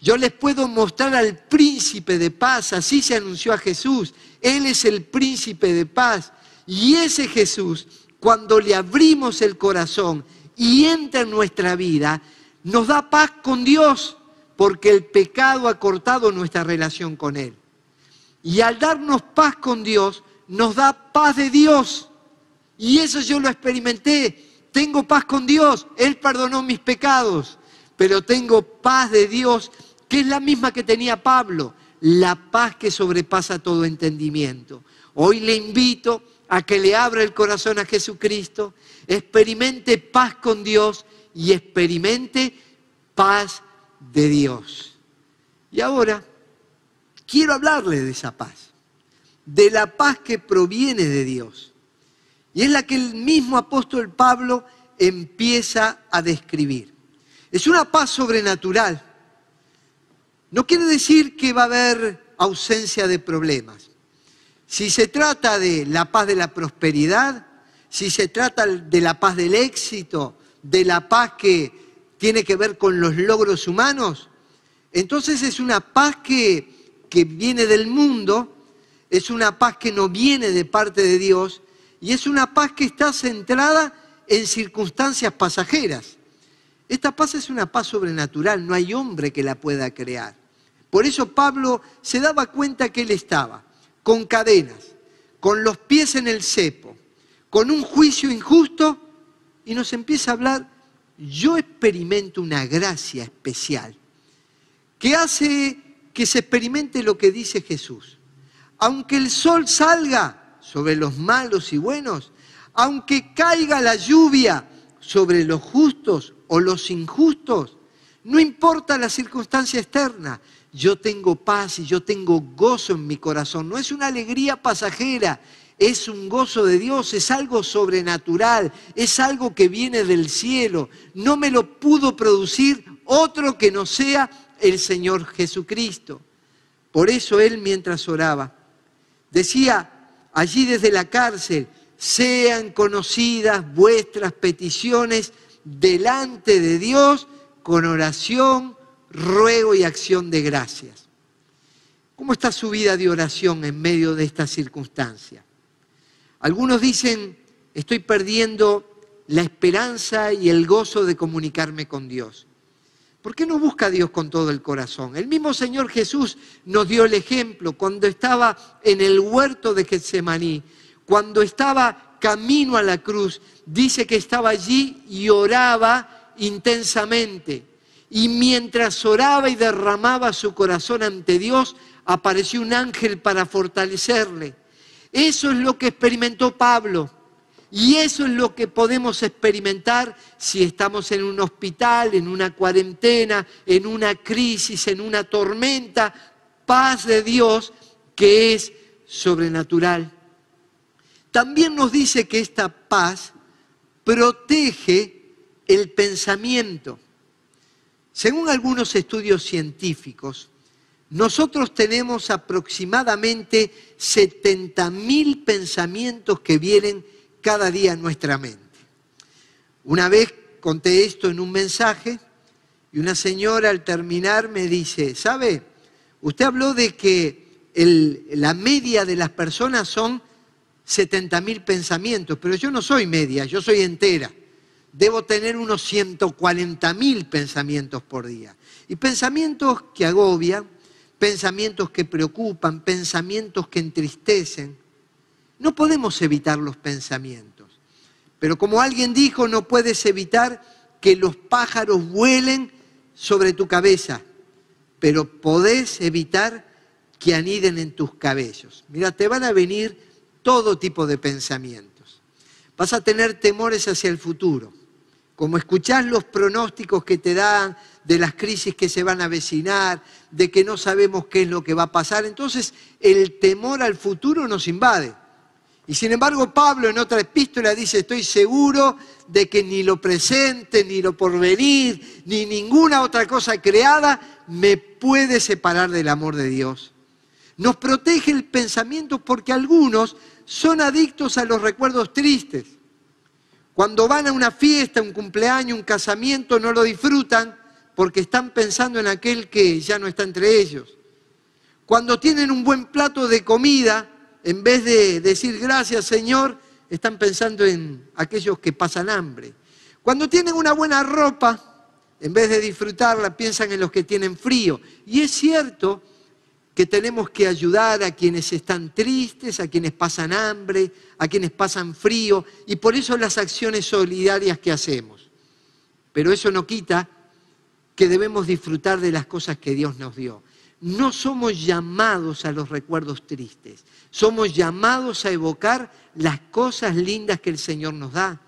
Yo 0.00 0.16
les 0.16 0.32
puedo 0.32 0.68
mostrar 0.68 1.14
al 1.14 1.36
príncipe 1.36 2.18
de 2.18 2.30
paz, 2.30 2.72
así 2.72 3.02
se 3.02 3.16
anunció 3.16 3.52
a 3.52 3.58
Jesús. 3.58 4.14
Él 4.40 4.66
es 4.66 4.84
el 4.84 5.02
príncipe 5.04 5.72
de 5.72 5.86
paz. 5.86 6.32
Y 6.66 6.94
ese 6.94 7.28
Jesús, 7.28 7.86
cuando 8.20 8.60
le 8.60 8.74
abrimos 8.74 9.40
el 9.42 9.56
corazón 9.56 10.24
y 10.56 10.84
entra 10.84 11.22
en 11.22 11.30
nuestra 11.30 11.76
vida, 11.76 12.20
nos 12.62 12.88
da 12.88 13.08
paz 13.08 13.30
con 13.42 13.64
Dios, 13.64 14.16
porque 14.56 14.90
el 14.90 15.04
pecado 15.04 15.68
ha 15.68 15.78
cortado 15.78 16.32
nuestra 16.32 16.64
relación 16.64 17.16
con 17.16 17.36
Él. 17.36 17.54
Y 18.42 18.60
al 18.60 18.78
darnos 18.78 19.22
paz 19.22 19.56
con 19.56 19.82
Dios, 19.82 20.22
nos 20.48 20.76
da 20.76 20.92
paz 21.12 21.36
de 21.36 21.50
Dios. 21.50 22.08
Y 22.78 22.98
eso 22.98 23.20
yo 23.20 23.40
lo 23.40 23.48
experimenté. 23.48 24.68
Tengo 24.72 25.02
paz 25.02 25.24
con 25.24 25.46
Dios. 25.46 25.86
Él 25.96 26.16
perdonó 26.16 26.62
mis 26.62 26.78
pecados. 26.78 27.58
Pero 27.96 28.22
tengo 28.22 28.62
paz 28.62 29.10
de 29.10 29.26
Dios, 29.26 29.72
que 30.08 30.20
es 30.20 30.26
la 30.26 30.40
misma 30.40 30.72
que 30.72 30.82
tenía 30.82 31.22
Pablo. 31.22 31.74
La 32.00 32.34
paz 32.34 32.76
que 32.76 32.90
sobrepasa 32.90 33.58
todo 33.58 33.84
entendimiento. 33.84 34.82
Hoy 35.14 35.40
le 35.40 35.54
invito 35.54 36.22
a 36.48 36.62
que 36.62 36.78
le 36.78 36.94
abra 36.94 37.22
el 37.22 37.34
corazón 37.34 37.78
a 37.78 37.84
Jesucristo, 37.84 38.74
experimente 39.06 39.98
paz 39.98 40.36
con 40.36 40.62
Dios 40.62 41.06
y 41.34 41.52
experimente 41.52 42.54
paz 43.14 43.62
de 44.12 44.28
Dios. 44.28 44.96
Y 45.72 45.80
ahora 45.80 46.22
quiero 47.26 47.54
hablarle 47.54 48.00
de 48.00 48.10
esa 48.10 48.30
paz, 48.30 48.70
de 49.44 49.70
la 49.70 49.96
paz 49.96 50.18
que 50.18 50.38
proviene 50.38 51.04
de 51.04 51.24
Dios. 51.24 51.72
Y 52.54 52.62
es 52.62 52.70
la 52.70 52.84
que 52.84 52.94
el 52.94 53.14
mismo 53.14 53.56
apóstol 53.56 54.10
Pablo 54.10 54.64
empieza 54.98 56.00
a 56.10 56.22
describir. 56.22 56.94
Es 57.50 57.66
una 57.66 57.90
paz 57.90 58.10
sobrenatural. 58.10 59.02
No 60.56 60.66
quiere 60.66 60.86
decir 60.86 61.36
que 61.36 61.52
va 61.52 61.64
a 61.64 61.66
haber 61.66 62.32
ausencia 62.38 63.06
de 63.06 63.18
problemas. 63.18 63.90
Si 64.66 64.88
se 64.88 65.06
trata 65.06 65.58
de 65.58 65.84
la 65.84 66.10
paz 66.10 66.26
de 66.26 66.34
la 66.34 66.54
prosperidad, 66.54 67.46
si 67.90 68.08
se 68.08 68.28
trata 68.28 68.66
de 68.66 69.00
la 69.02 69.20
paz 69.20 69.36
del 69.36 69.54
éxito, 69.54 70.38
de 70.62 70.86
la 70.86 71.10
paz 71.10 71.34
que 71.36 71.70
tiene 72.16 72.42
que 72.42 72.56
ver 72.56 72.78
con 72.78 73.02
los 73.02 73.16
logros 73.16 73.68
humanos, 73.68 74.30
entonces 74.92 75.42
es 75.42 75.60
una 75.60 75.80
paz 75.80 76.16
que, 76.24 77.04
que 77.10 77.24
viene 77.24 77.66
del 77.66 77.86
mundo, 77.86 78.56
es 79.10 79.28
una 79.28 79.58
paz 79.58 79.76
que 79.76 79.92
no 79.92 80.08
viene 80.08 80.52
de 80.52 80.64
parte 80.64 81.02
de 81.02 81.18
Dios 81.18 81.60
y 82.00 82.14
es 82.14 82.26
una 82.26 82.54
paz 82.54 82.72
que 82.72 82.84
está 82.84 83.12
centrada 83.12 83.92
en 84.26 84.46
circunstancias 84.46 85.34
pasajeras. 85.34 86.16
Esta 86.88 87.14
paz 87.14 87.34
es 87.34 87.50
una 87.50 87.70
paz 87.70 87.88
sobrenatural, 87.88 88.66
no 88.66 88.72
hay 88.72 88.94
hombre 88.94 89.34
que 89.34 89.42
la 89.42 89.54
pueda 89.54 89.92
crear. 89.92 90.45
Por 90.90 91.06
eso 91.06 91.32
Pablo 91.32 91.82
se 92.02 92.20
daba 92.20 92.46
cuenta 92.46 92.90
que 92.90 93.02
él 93.02 93.10
estaba 93.10 93.64
con 94.02 94.24
cadenas, 94.24 94.94
con 95.40 95.64
los 95.64 95.78
pies 95.78 96.14
en 96.14 96.28
el 96.28 96.42
cepo, 96.42 96.96
con 97.50 97.70
un 97.70 97.82
juicio 97.82 98.30
injusto, 98.30 99.00
y 99.64 99.74
nos 99.74 99.92
empieza 99.92 100.30
a 100.30 100.34
hablar, 100.34 100.70
yo 101.18 101.58
experimento 101.58 102.40
una 102.40 102.66
gracia 102.66 103.24
especial 103.24 103.96
que 104.98 105.14
hace 105.14 105.82
que 106.12 106.24
se 106.24 106.38
experimente 106.38 107.02
lo 107.02 107.18
que 107.18 107.30
dice 107.30 107.60
Jesús. 107.60 108.18
Aunque 108.78 109.16
el 109.16 109.28
sol 109.28 109.68
salga 109.68 110.56
sobre 110.60 110.96
los 110.96 111.18
malos 111.18 111.72
y 111.72 111.78
buenos, 111.78 112.32
aunque 112.72 113.34
caiga 113.34 113.80
la 113.80 113.96
lluvia 113.96 114.68
sobre 115.00 115.44
los 115.44 115.60
justos 115.60 116.32
o 116.48 116.60
los 116.60 116.90
injustos, 116.90 117.76
no 118.24 118.40
importa 118.40 118.96
la 118.98 119.08
circunstancia 119.08 119.80
externa, 119.80 120.40
yo 120.76 120.96
tengo 120.96 121.36
paz 121.36 121.78
y 121.78 121.86
yo 121.86 122.02
tengo 122.02 122.38
gozo 122.38 122.92
en 122.92 123.06
mi 123.06 123.16
corazón. 123.16 123.66
No 123.68 123.78
es 123.78 123.90
una 123.90 124.08
alegría 124.08 124.60
pasajera, 124.60 125.40
es 125.78 126.06
un 126.06 126.28
gozo 126.28 126.66
de 126.66 126.78
Dios, 126.78 127.14
es 127.14 127.30
algo 127.30 127.62
sobrenatural, 127.62 128.70
es 128.94 129.18
algo 129.18 129.54
que 129.54 129.68
viene 129.68 130.04
del 130.04 130.28
cielo. 130.28 130.90
No 131.14 131.38
me 131.38 131.50
lo 131.50 131.80
pudo 131.80 132.14
producir 132.14 132.84
otro 133.06 133.56
que 133.56 133.72
no 133.72 133.86
sea 133.86 134.28
el 134.60 134.78
Señor 134.78 135.24
Jesucristo. 135.24 136.20
Por 136.92 137.08
eso 137.08 137.40
él 137.40 137.56
mientras 137.56 138.06
oraba, 138.06 138.54
decía 139.30 139.90
allí 140.34 140.66
desde 140.66 140.92
la 140.92 141.06
cárcel, 141.06 141.68
sean 141.96 142.70
conocidas 142.70 143.64
vuestras 143.74 144.32
peticiones 144.32 145.32
delante 145.64 146.60
de 146.60 146.78
Dios 146.78 147.28
con 147.62 147.86
oración, 147.86 148.75
ruego 149.16 149.74
y 149.74 149.82
acción 149.82 150.30
de 150.30 150.42
gracias. 150.42 151.08
¿Cómo 152.14 152.32
está 152.32 152.52
su 152.52 152.70
vida 152.70 152.96
de 152.96 153.08
oración 153.08 153.64
en 153.64 153.80
medio 153.80 154.14
de 154.14 154.24
esta 154.24 154.46
circunstancia? 154.46 155.44
Algunos 156.40 156.80
dicen, 156.80 157.36
estoy 157.74 157.98
perdiendo 158.00 159.02
la 159.28 159.42
esperanza 159.42 160.32
y 160.32 160.50
el 160.50 160.66
gozo 160.66 161.04
de 161.04 161.16
comunicarme 161.16 161.88
con 161.88 162.08
Dios. 162.08 162.46
¿Por 163.22 163.34
qué 163.34 163.44
no 163.44 163.58
busca 163.58 163.86
a 163.86 163.90
Dios 163.90 164.10
con 164.10 164.30
todo 164.30 164.50
el 164.50 164.62
corazón? 164.62 165.16
El 165.16 165.26
mismo 165.26 165.52
Señor 165.52 165.88
Jesús 165.88 166.38
nos 166.64 166.86
dio 166.86 167.04
el 167.04 167.14
ejemplo 167.14 167.72
cuando 167.72 168.06
estaba 168.06 168.78
en 168.84 169.00
el 169.00 169.18
huerto 169.18 169.74
de 169.74 169.84
Getsemaní, 169.84 170.62
cuando 171.04 171.42
estaba 171.42 172.18
camino 172.20 172.76
a 172.76 172.82
la 172.82 172.98
cruz, 172.98 173.40
dice 173.64 174.06
que 174.06 174.16
estaba 174.16 174.50
allí 174.50 175.02
y 175.08 175.28
oraba 175.28 176.32
intensamente. 176.36 177.75
Y 178.08 178.28
mientras 178.28 179.04
oraba 179.04 179.48
y 179.48 179.56
derramaba 179.56 180.32
su 180.32 180.54
corazón 180.54 181.02
ante 181.02 181.38
Dios, 181.38 181.76
apareció 182.04 182.60
un 182.60 182.72
ángel 182.72 183.18
para 183.18 183.46
fortalecerle. 183.46 184.54
Eso 185.12 185.50
es 185.50 185.56
lo 185.56 185.76
que 185.76 185.88
experimentó 185.88 186.56
Pablo. 186.56 187.10
Y 187.70 187.96
eso 187.96 188.24
es 188.24 188.30
lo 188.30 188.54
que 188.54 188.68
podemos 188.68 189.22
experimentar 189.22 190.16
si 190.38 190.62
estamos 190.62 191.10
en 191.10 191.24
un 191.24 191.40
hospital, 191.40 192.14
en 192.14 192.28
una 192.28 192.54
cuarentena, 192.54 193.46
en 193.66 193.86
una 193.86 194.14
crisis, 194.14 194.86
en 194.86 195.00
una 195.00 195.24
tormenta. 195.24 196.14
Paz 196.64 197.06
de 197.06 197.22
Dios 197.22 197.72
que 198.14 198.54
es 198.54 198.72
sobrenatural. 199.06 200.12
También 201.30 201.74
nos 201.74 201.92
dice 201.92 202.26
que 202.26 202.40
esta 202.40 202.68
paz 202.68 203.32
protege 204.04 205.34
el 205.66 205.90
pensamiento. 205.90 206.98
Según 208.16 208.48
algunos 208.48 208.94
estudios 208.94 209.42
científicos, 209.42 210.48
nosotros 211.10 211.74
tenemos 211.74 212.30
aproximadamente 212.30 213.70
70.000 213.98 215.44
pensamientos 215.44 216.40
que 216.40 216.56
vienen 216.56 217.04
cada 217.42 217.70
día 217.70 217.92
a 217.92 217.96
nuestra 217.96 218.38
mente. 218.38 218.78
Una 219.84 220.08
vez 220.08 220.32
conté 220.60 221.04
esto 221.04 221.28
en 221.28 221.40
un 221.40 221.52
mensaje 221.52 222.18
y 222.90 223.00
una 223.00 223.14
señora 223.14 223.68
al 223.68 223.84
terminar 223.84 224.48
me 224.48 224.66
dice, 224.66 225.14
¿sabe? 225.14 225.62
Usted 226.22 226.46
habló 226.46 226.72
de 226.72 226.96
que 226.96 227.68
la 227.74 228.54
media 228.54 229.04
de 229.04 229.16
las 229.16 229.28
personas 229.28 229.88
son 229.88 230.22
70 230.86 231.38
mil 231.42 231.62
pensamientos, 231.64 232.38
pero 232.40 232.54
yo 232.54 232.70
no 232.70 232.80
soy 232.80 233.06
media, 233.06 233.44
yo 233.44 233.60
soy 233.60 233.82
entera. 233.82 234.32
Debo 234.96 235.24
tener 235.24 235.58
unos 235.58 235.82
140 235.82 236.94
mil 236.94 237.26
pensamientos 237.26 238.02
por 238.02 238.26
día. 238.26 238.56
Y 238.88 238.96
pensamientos 238.96 239.84
que 239.94 240.06
agobian, 240.06 240.66
pensamientos 241.18 241.90
que 241.90 242.06
preocupan, 242.06 242.80
pensamientos 242.80 243.68
que 243.68 243.78
entristecen. 243.78 244.78
No 245.58 245.74
podemos 245.74 246.22
evitar 246.22 246.58
los 246.58 246.78
pensamientos. 246.78 247.78
Pero 248.38 248.56
como 248.56 248.80
alguien 248.80 249.12
dijo, 249.12 249.48
no 249.48 249.68
puedes 249.68 250.06
evitar 250.06 250.62
que 251.02 251.14
los 251.14 251.36
pájaros 251.36 252.08
vuelen 252.08 252.72
sobre 253.14 253.52
tu 253.52 253.68
cabeza, 253.68 254.22
pero 254.98 255.40
podés 255.42 256.00
evitar 256.00 256.66
que 257.18 257.34
aniden 257.34 257.76
en 257.76 257.94
tus 257.94 258.14
cabellos. 258.14 258.84
Mira, 258.88 259.12
te 259.12 259.28
van 259.28 259.44
a 259.44 259.52
venir 259.52 259.98
todo 260.40 260.78
tipo 260.78 261.06
de 261.06 261.18
pensamientos. 261.18 262.22
Vas 262.78 262.94
a 262.94 263.02
tener 263.02 263.38
temores 263.38 263.88
hacia 263.88 264.08
el 264.08 264.16
futuro. 264.16 264.85
Como 265.36 265.58
escuchás 265.58 266.04
los 266.06 266.24
pronósticos 266.24 267.04
que 267.04 267.18
te 267.18 267.34
dan 267.34 267.76
de 268.04 268.18
las 268.18 268.34
crisis 268.34 268.74
que 268.74 268.88
se 268.88 269.02
van 269.02 269.20
a 269.20 269.26
avecinar, 269.26 270.02
de 270.30 270.50
que 270.50 270.64
no 270.64 270.78
sabemos 270.78 271.26
qué 271.26 271.42
es 271.42 271.48
lo 271.48 271.62
que 271.62 271.74
va 271.74 271.84
a 271.84 271.92
pasar, 271.92 272.24
entonces 272.24 272.72
el 273.00 273.38
temor 273.38 273.82
al 273.82 273.96
futuro 273.96 274.48
nos 274.48 274.66
invade. 274.66 275.14
Y 275.86 275.94
sin 275.94 276.10
embargo 276.12 276.52
Pablo 276.52 276.88
en 276.88 276.98
otra 276.98 277.20
epístola 277.20 277.74
dice, 277.74 277.98
estoy 277.98 278.24
seguro 278.24 278.96
de 279.28 279.48
que 279.48 279.62
ni 279.62 279.82
lo 279.82 280.00
presente, 280.00 280.84
ni 280.84 281.02
lo 281.02 281.16
porvenir, 281.16 282.22
ni 282.24 282.46
ninguna 282.46 283.02
otra 283.02 283.26
cosa 283.26 283.60
creada 283.60 284.44
me 284.48 284.78
puede 284.78 285.38
separar 285.38 285.90
del 285.90 286.08
amor 286.08 286.34
de 286.34 286.48
Dios. 286.48 286.92
Nos 287.58 287.76
protege 287.76 288.32
el 288.32 288.44
pensamiento 288.44 289.18
porque 289.18 289.52
algunos 289.52 290.16
son 290.44 290.80
adictos 290.80 291.38
a 291.38 291.44
los 291.44 291.60
recuerdos 291.60 292.12
tristes. 292.12 292.75
Cuando 293.76 294.08
van 294.08 294.26
a 294.26 294.32
una 294.32 294.50
fiesta, 294.50 295.02
un 295.02 295.12
cumpleaños, 295.12 295.76
un 295.76 295.84
casamiento, 295.84 296.58
no 296.58 296.72
lo 296.72 296.82
disfrutan 296.82 297.54
porque 297.94 298.20
están 298.20 298.54
pensando 298.54 298.98
en 298.98 299.06
aquel 299.06 299.50
que 299.50 299.78
ya 299.82 299.98
no 299.98 300.06
está 300.06 300.22
entre 300.22 300.58
ellos. 300.58 300.96
Cuando 301.84 302.18
tienen 302.18 302.50
un 302.50 302.64
buen 302.64 302.86
plato 302.86 303.28
de 303.28 303.44
comida, 303.44 304.08
en 304.42 304.64
vez 304.64 304.82
de 304.82 305.20
decir 305.20 305.58
gracias 305.58 306.06
Señor, 306.06 306.58
están 306.88 307.18
pensando 307.18 307.66
en 307.66 308.08
aquellos 308.14 308.58
que 308.60 308.72
pasan 308.72 309.10
hambre. 309.10 309.52
Cuando 310.02 310.26
tienen 310.26 310.54
una 310.54 310.72
buena 310.72 311.02
ropa, 311.02 311.92
en 312.18 312.32
vez 312.32 312.48
de 312.48 312.60
disfrutarla, 312.60 313.36
piensan 313.36 313.70
en 313.72 313.80
los 313.80 313.92
que 313.92 314.04
tienen 314.04 314.38
frío. 314.38 314.80
Y 315.04 315.20
es 315.20 315.32
cierto 315.32 316.02
que 316.76 316.86
tenemos 316.86 317.30
que 317.30 317.48
ayudar 317.48 318.04
a 318.04 318.14
quienes 318.14 318.52
están 318.52 318.94
tristes, 318.94 319.58
a 319.58 319.66
quienes 319.66 319.90
pasan 319.90 320.32
hambre, 320.32 320.92
a 321.18 321.26
quienes 321.26 321.50
pasan 321.50 321.94
frío, 321.94 322.44
y 322.66 322.76
por 322.76 322.94
eso 322.94 323.16
las 323.16 323.38
acciones 323.38 323.86
solidarias 323.86 324.58
que 324.58 324.70
hacemos. 324.70 325.28
Pero 326.12 326.30
eso 326.30 326.52
no 326.52 326.66
quita 326.66 327.08
que 327.96 328.08
debemos 328.08 328.46
disfrutar 328.46 329.00
de 329.00 329.10
las 329.10 329.26
cosas 329.26 329.58
que 329.58 329.74
Dios 329.74 329.98
nos 329.98 330.14
dio 330.14 330.42
no 330.80 331.10
somos 331.10 331.64
llamados 331.64 332.44
a 332.44 332.52
los 332.52 332.68
recuerdos 332.68 333.26
tristes, 333.26 333.84
somos 334.10 334.54
llamados 334.54 335.24
a 335.24 335.30
evocar 335.30 335.90
las 336.14 336.40
cosas 336.50 336.94
lindas 336.94 337.40
que 337.40 337.50
el 337.50 337.58
Señor 337.58 337.94
nos 337.94 338.12
da. 338.12 338.40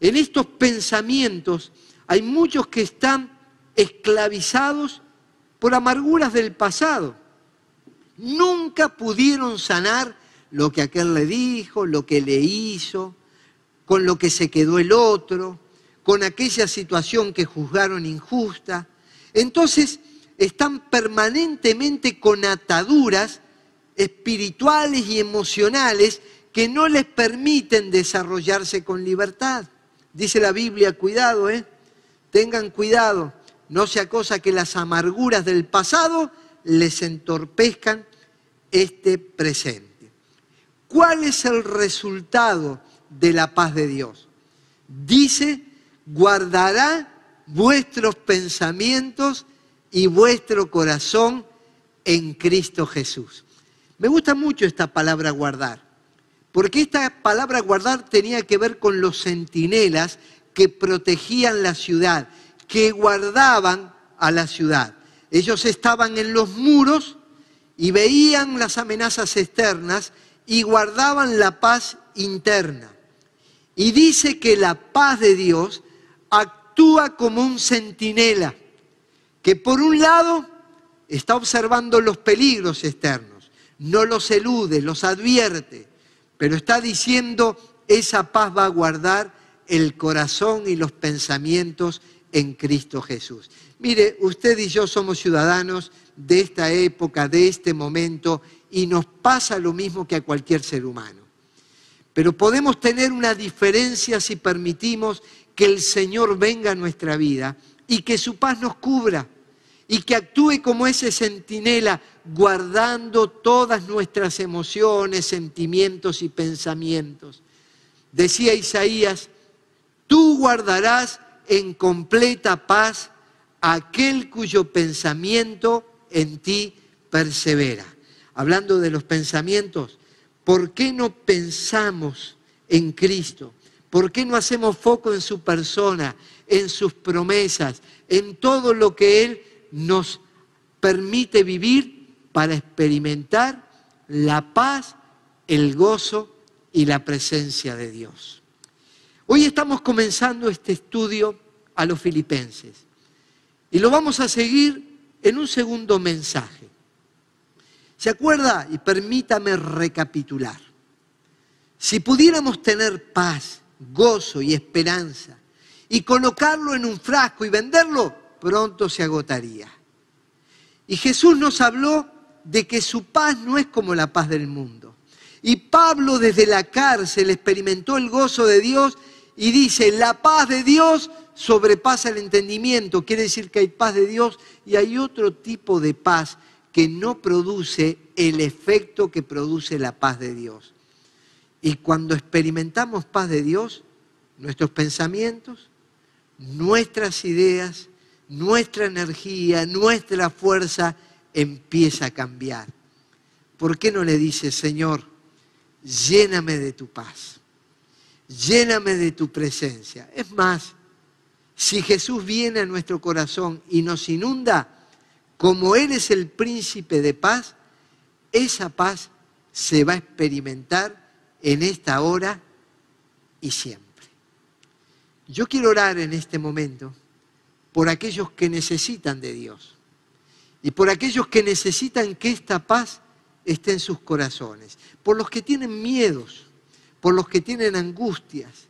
En 0.00 0.16
estos 0.16 0.46
pensamientos 0.46 1.72
hay 2.06 2.22
muchos 2.22 2.66
que 2.68 2.82
están 2.82 3.38
esclavizados 3.76 5.02
por 5.58 5.74
amarguras 5.74 6.32
del 6.32 6.52
pasado. 6.52 7.16
Nunca 8.22 8.88
pudieron 8.88 9.58
sanar 9.58 10.16
lo 10.52 10.70
que 10.70 10.82
aquel 10.82 11.12
le 11.12 11.26
dijo, 11.26 11.86
lo 11.86 12.06
que 12.06 12.20
le 12.20 12.36
hizo, 12.36 13.16
con 13.84 14.06
lo 14.06 14.16
que 14.16 14.30
se 14.30 14.48
quedó 14.48 14.78
el 14.78 14.92
otro, 14.92 15.58
con 16.04 16.22
aquella 16.22 16.68
situación 16.68 17.32
que 17.32 17.44
juzgaron 17.44 18.06
injusta. 18.06 18.86
Entonces, 19.34 19.98
están 20.38 20.88
permanentemente 20.88 22.20
con 22.20 22.44
ataduras 22.44 23.40
espirituales 23.96 25.04
y 25.08 25.18
emocionales 25.18 26.20
que 26.52 26.68
no 26.68 26.86
les 26.86 27.06
permiten 27.06 27.90
desarrollarse 27.90 28.84
con 28.84 29.02
libertad. 29.02 29.64
Dice 30.12 30.38
la 30.38 30.52
Biblia, 30.52 30.96
cuidado, 30.96 31.50
¿eh? 31.50 31.64
Tengan 32.30 32.70
cuidado, 32.70 33.32
no 33.68 33.88
sea 33.88 34.08
cosa 34.08 34.38
que 34.38 34.52
las 34.52 34.76
amarguras 34.76 35.44
del 35.44 35.64
pasado 35.64 36.30
les 36.62 37.02
entorpezcan 37.02 38.06
este 38.72 39.18
presente. 39.18 40.10
¿Cuál 40.88 41.24
es 41.24 41.44
el 41.44 41.62
resultado 41.62 42.80
de 43.08 43.32
la 43.32 43.54
paz 43.54 43.74
de 43.74 43.86
Dios? 43.86 44.28
Dice, 44.88 45.62
guardará 46.06 47.08
vuestros 47.46 48.16
pensamientos 48.16 49.46
y 49.90 50.06
vuestro 50.06 50.70
corazón 50.70 51.46
en 52.04 52.34
Cristo 52.34 52.86
Jesús. 52.86 53.44
Me 53.98 54.08
gusta 54.08 54.34
mucho 54.34 54.66
esta 54.66 54.86
palabra 54.88 55.30
guardar, 55.30 55.82
porque 56.50 56.82
esta 56.82 57.22
palabra 57.22 57.60
guardar 57.60 58.08
tenía 58.08 58.42
que 58.42 58.58
ver 58.58 58.78
con 58.78 59.00
los 59.00 59.22
centinelas 59.22 60.18
que 60.54 60.68
protegían 60.68 61.62
la 61.62 61.74
ciudad, 61.74 62.28
que 62.66 62.90
guardaban 62.90 63.94
a 64.18 64.30
la 64.30 64.46
ciudad. 64.46 64.94
Ellos 65.30 65.64
estaban 65.64 66.18
en 66.18 66.32
los 66.32 66.50
muros 66.50 67.16
y 67.76 67.90
veían 67.90 68.58
las 68.58 68.78
amenazas 68.78 69.36
externas 69.36 70.12
y 70.46 70.62
guardaban 70.62 71.38
la 71.38 71.60
paz 71.60 71.98
interna. 72.14 72.92
Y 73.74 73.92
dice 73.92 74.38
que 74.38 74.56
la 74.56 74.74
paz 74.74 75.20
de 75.20 75.34
Dios 75.34 75.82
actúa 76.30 77.16
como 77.16 77.42
un 77.42 77.58
centinela 77.58 78.54
que 79.42 79.56
por 79.56 79.80
un 79.80 79.98
lado 79.98 80.46
está 81.08 81.34
observando 81.34 82.00
los 82.00 82.16
peligros 82.18 82.84
externos, 82.84 83.50
no 83.78 84.04
los 84.04 84.30
elude, 84.30 84.80
los 84.80 85.04
advierte, 85.04 85.88
pero 86.38 86.56
está 86.56 86.80
diciendo, 86.80 87.58
esa 87.88 88.32
paz 88.32 88.56
va 88.56 88.64
a 88.64 88.68
guardar 88.68 89.34
el 89.66 89.96
corazón 89.96 90.64
y 90.66 90.76
los 90.76 90.92
pensamientos 90.92 92.02
en 92.32 92.54
Cristo 92.54 93.00
Jesús. 93.02 93.50
Mire, 93.78 94.16
usted 94.20 94.58
y 94.58 94.68
yo 94.68 94.86
somos 94.86 95.18
ciudadanos 95.18 95.92
de 96.16 96.40
esta 96.40 96.72
época, 96.72 97.28
de 97.28 97.48
este 97.48 97.74
momento, 97.74 98.42
y 98.70 98.86
nos 98.86 99.04
pasa 99.04 99.58
lo 99.58 99.72
mismo 99.72 100.08
que 100.08 100.16
a 100.16 100.22
cualquier 100.22 100.62
ser 100.62 100.84
humano. 100.86 101.20
Pero 102.14 102.32
podemos 102.32 102.80
tener 102.80 103.12
una 103.12 103.34
diferencia 103.34 104.20
si 104.20 104.36
permitimos 104.36 105.22
que 105.54 105.66
el 105.66 105.80
Señor 105.80 106.38
venga 106.38 106.72
a 106.72 106.74
nuestra 106.74 107.16
vida 107.16 107.56
y 107.86 108.02
que 108.02 108.18
su 108.18 108.36
paz 108.36 108.60
nos 108.60 108.76
cubra 108.76 109.26
y 109.88 110.02
que 110.02 110.16
actúe 110.16 110.62
como 110.62 110.86
ese 110.86 111.12
centinela 111.12 112.00
guardando 112.24 113.28
todas 113.28 113.88
nuestras 113.88 114.40
emociones, 114.40 115.26
sentimientos 115.26 116.22
y 116.22 116.28
pensamientos. 116.28 117.42
Decía 118.10 118.54
Isaías, 118.54 119.28
tú 120.06 120.38
guardarás 120.38 121.20
en 121.48 121.74
completa 121.74 122.66
paz 122.66 123.10
aquel 123.60 124.30
cuyo 124.30 124.72
pensamiento 124.72 125.84
en 126.10 126.38
ti 126.38 126.74
persevera. 127.10 127.84
Hablando 128.34 128.78
de 128.78 128.90
los 128.90 129.04
pensamientos, 129.04 129.98
¿por 130.44 130.72
qué 130.72 130.92
no 130.92 131.14
pensamos 131.14 132.36
en 132.68 132.92
Cristo? 132.92 133.52
¿Por 133.90 134.10
qué 134.10 134.24
no 134.24 134.36
hacemos 134.36 134.78
foco 134.78 135.12
en 135.12 135.20
su 135.20 135.40
persona, 135.40 136.16
en 136.46 136.68
sus 136.68 136.94
promesas, 136.94 137.82
en 138.08 138.36
todo 138.36 138.72
lo 138.74 138.96
que 138.96 139.24
Él 139.24 139.42
nos 139.70 140.20
permite 140.80 141.44
vivir 141.44 142.08
para 142.32 142.54
experimentar 142.54 143.70
la 144.08 144.52
paz, 144.52 144.96
el 145.46 145.76
gozo 145.76 146.34
y 146.72 146.86
la 146.86 147.04
presencia 147.04 147.76
de 147.76 147.90
Dios. 147.90 148.41
Hoy 149.34 149.46
estamos 149.46 149.80
comenzando 149.80 150.50
este 150.50 150.72
estudio 150.72 151.34
a 151.74 151.86
los 151.86 151.98
filipenses 151.98 152.84
y 153.70 153.78
lo 153.78 153.88
vamos 153.88 154.20
a 154.20 154.28
seguir 154.28 155.16
en 155.22 155.38
un 155.38 155.48
segundo 155.48 155.98
mensaje. 155.98 156.68
¿Se 157.96 158.10
acuerda? 158.10 158.68
Y 158.70 158.76
permítame 158.76 159.56
recapitular. 159.56 160.60
Si 161.78 162.00
pudiéramos 162.00 162.62
tener 162.62 163.10
paz, 163.14 163.62
gozo 163.94 164.42
y 164.42 164.52
esperanza 164.52 165.38
y 165.88 166.02
colocarlo 166.02 166.74
en 166.74 166.84
un 166.84 167.00
frasco 167.00 167.46
y 167.46 167.48
venderlo, 167.48 168.14
pronto 168.38 168.90
se 168.90 169.02
agotaría. 169.02 169.72
Y 170.86 170.98
Jesús 170.98 171.38
nos 171.38 171.62
habló 171.62 172.06
de 172.44 172.66
que 172.66 172.82
su 172.82 173.04
paz 173.04 173.38
no 173.38 173.56
es 173.56 173.68
como 173.68 173.94
la 173.94 174.12
paz 174.12 174.28
del 174.28 174.46
mundo. 174.46 174.94
Y 175.40 175.56
Pablo 175.56 176.18
desde 176.18 176.44
la 176.44 176.64
cárcel 176.64 177.30
experimentó 177.30 177.96
el 177.96 178.10
gozo 178.10 178.44
de 178.44 178.60
Dios 178.60 178.98
y 179.36 179.50
dice, 179.50 179.92
la 179.92 180.20
paz 180.20 180.48
de 180.48 180.62
Dios 180.62 181.10
sobrepasa 181.34 182.10
el 182.10 182.18
entendimiento. 182.18 183.04
Quiere 183.04 183.22
decir 183.22 183.50
que 183.50 183.60
hay 183.60 183.68
paz 183.68 183.94
de 183.94 184.06
Dios 184.06 184.38
y 184.66 184.76
hay 184.76 184.98
otro 184.98 185.32
tipo 185.32 185.80
de 185.80 185.94
paz 185.94 186.38
que 186.72 186.88
no 186.88 187.20
produce 187.20 187.98
el 188.16 188.40
efecto 188.40 189.10
que 189.10 189.22
produce 189.22 189.78
la 189.78 189.92
paz 189.98 190.18
de 190.18 190.34
Dios. 190.34 190.74
Y 191.60 191.76
cuando 191.76 192.14
experimentamos 192.14 193.04
paz 193.04 193.28
de 193.28 193.42
Dios, 193.42 193.84
nuestros 194.38 194.70
pensamientos, 194.70 195.70
nuestras 196.38 197.24
ideas, 197.24 197.88
nuestra 198.28 198.86
energía, 198.86 199.66
nuestra 199.66 200.30
fuerza 200.30 200.96
empieza 201.34 202.06
a 202.06 202.10
cambiar. 202.10 202.68
¿Por 203.56 203.78
qué 203.78 203.92
no 203.92 204.02
le 204.02 204.18
dices, 204.18 204.54
Señor, 204.54 205.04
lléname 205.84 206.58
de 206.58 206.72
tu 206.72 206.88
paz, 206.88 207.40
lléname 208.38 208.94
de 208.94 209.12
tu 209.12 209.30
presencia? 209.30 210.10
Es 210.14 210.30
más, 210.32 210.74
si 211.54 211.82
Jesús 211.82 212.24
viene 212.24 212.60
a 212.60 212.66
nuestro 212.66 213.00
corazón 213.00 213.62
y 213.68 213.82
nos 213.82 214.08
inunda, 214.08 214.86
como 215.36 215.76
Él 215.76 215.92
es 215.92 216.10
el 216.10 216.28
príncipe 216.28 217.02
de 217.02 217.14
paz, 217.14 217.54
esa 218.32 218.68
paz 218.68 219.10
se 219.52 219.84
va 219.84 219.94
a 219.94 219.96
experimentar 219.96 221.10
en 221.42 221.62
esta 221.62 222.00
hora 222.00 222.40
y 223.40 223.50
siempre. 223.50 224.06
Yo 225.28 225.46
quiero 225.46 225.70
orar 225.70 225.98
en 225.98 226.12
este 226.12 226.38
momento 226.38 226.94
por 227.72 227.88
aquellos 227.88 228.30
que 228.32 228.48
necesitan 228.48 229.20
de 229.20 229.32
Dios 229.32 229.74
y 230.62 230.70
por 230.70 230.88
aquellos 230.88 231.26
que 231.26 231.42
necesitan 231.42 232.14
que 232.14 232.30
esta 232.30 232.58
paz 232.58 233.00
esté 233.44 233.72
en 233.72 233.80
sus 233.80 234.00
corazones, 234.00 234.78
por 235.02 235.16
los 235.16 235.28
que 235.28 235.42
tienen 235.42 235.82
miedos, 235.82 236.46
por 237.02 237.14
los 237.14 237.28
que 237.28 237.40
tienen 237.40 237.74
angustias, 237.74 238.68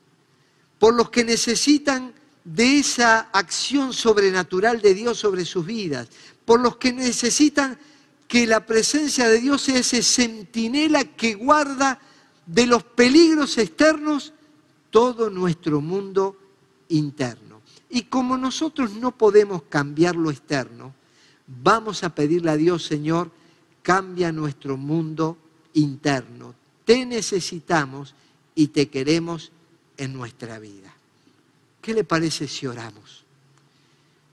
por 0.78 0.94
los 0.94 1.10
que 1.10 1.22
necesitan 1.22 2.14
de 2.42 2.78
esa 2.78 3.28
acción 3.30 3.92
sobrenatural 3.92 4.80
de 4.80 4.94
Dios 4.94 5.18
sobre 5.18 5.44
sus 5.44 5.66
vidas, 5.66 6.08
por 6.46 6.58
los 6.58 6.78
que 6.78 6.94
necesitan 6.94 7.78
que 8.26 8.46
la 8.46 8.64
presencia 8.64 9.28
de 9.28 9.38
Dios 9.38 9.60
sea 9.60 9.80
ese 9.80 10.02
centinela 10.02 11.04
que 11.04 11.34
guarda 11.34 12.00
de 12.46 12.64
los 12.64 12.82
peligros 12.84 13.58
externos 13.58 14.32
todo 14.88 15.28
nuestro 15.28 15.82
mundo 15.82 16.38
interno. 16.88 17.60
Y 17.90 18.04
como 18.04 18.38
nosotros 18.38 18.92
no 18.94 19.12
podemos 19.12 19.64
cambiar 19.64 20.16
lo 20.16 20.30
externo, 20.30 20.94
vamos 21.46 22.02
a 22.02 22.14
pedirle 22.14 22.50
a 22.50 22.56
Dios, 22.56 22.82
Señor, 22.82 23.30
cambia 23.82 24.32
nuestro 24.32 24.78
mundo 24.78 25.36
interno. 25.74 26.54
Te 26.86 27.04
necesitamos 27.04 28.14
y 28.54 28.68
te 28.68 28.88
queremos 28.88 29.52
en 29.96 30.12
nuestra 30.12 30.58
vida. 30.58 30.94
¿Qué 31.80 31.94
le 31.94 32.04
parece 32.04 32.48
si 32.48 32.66
oramos? 32.66 33.24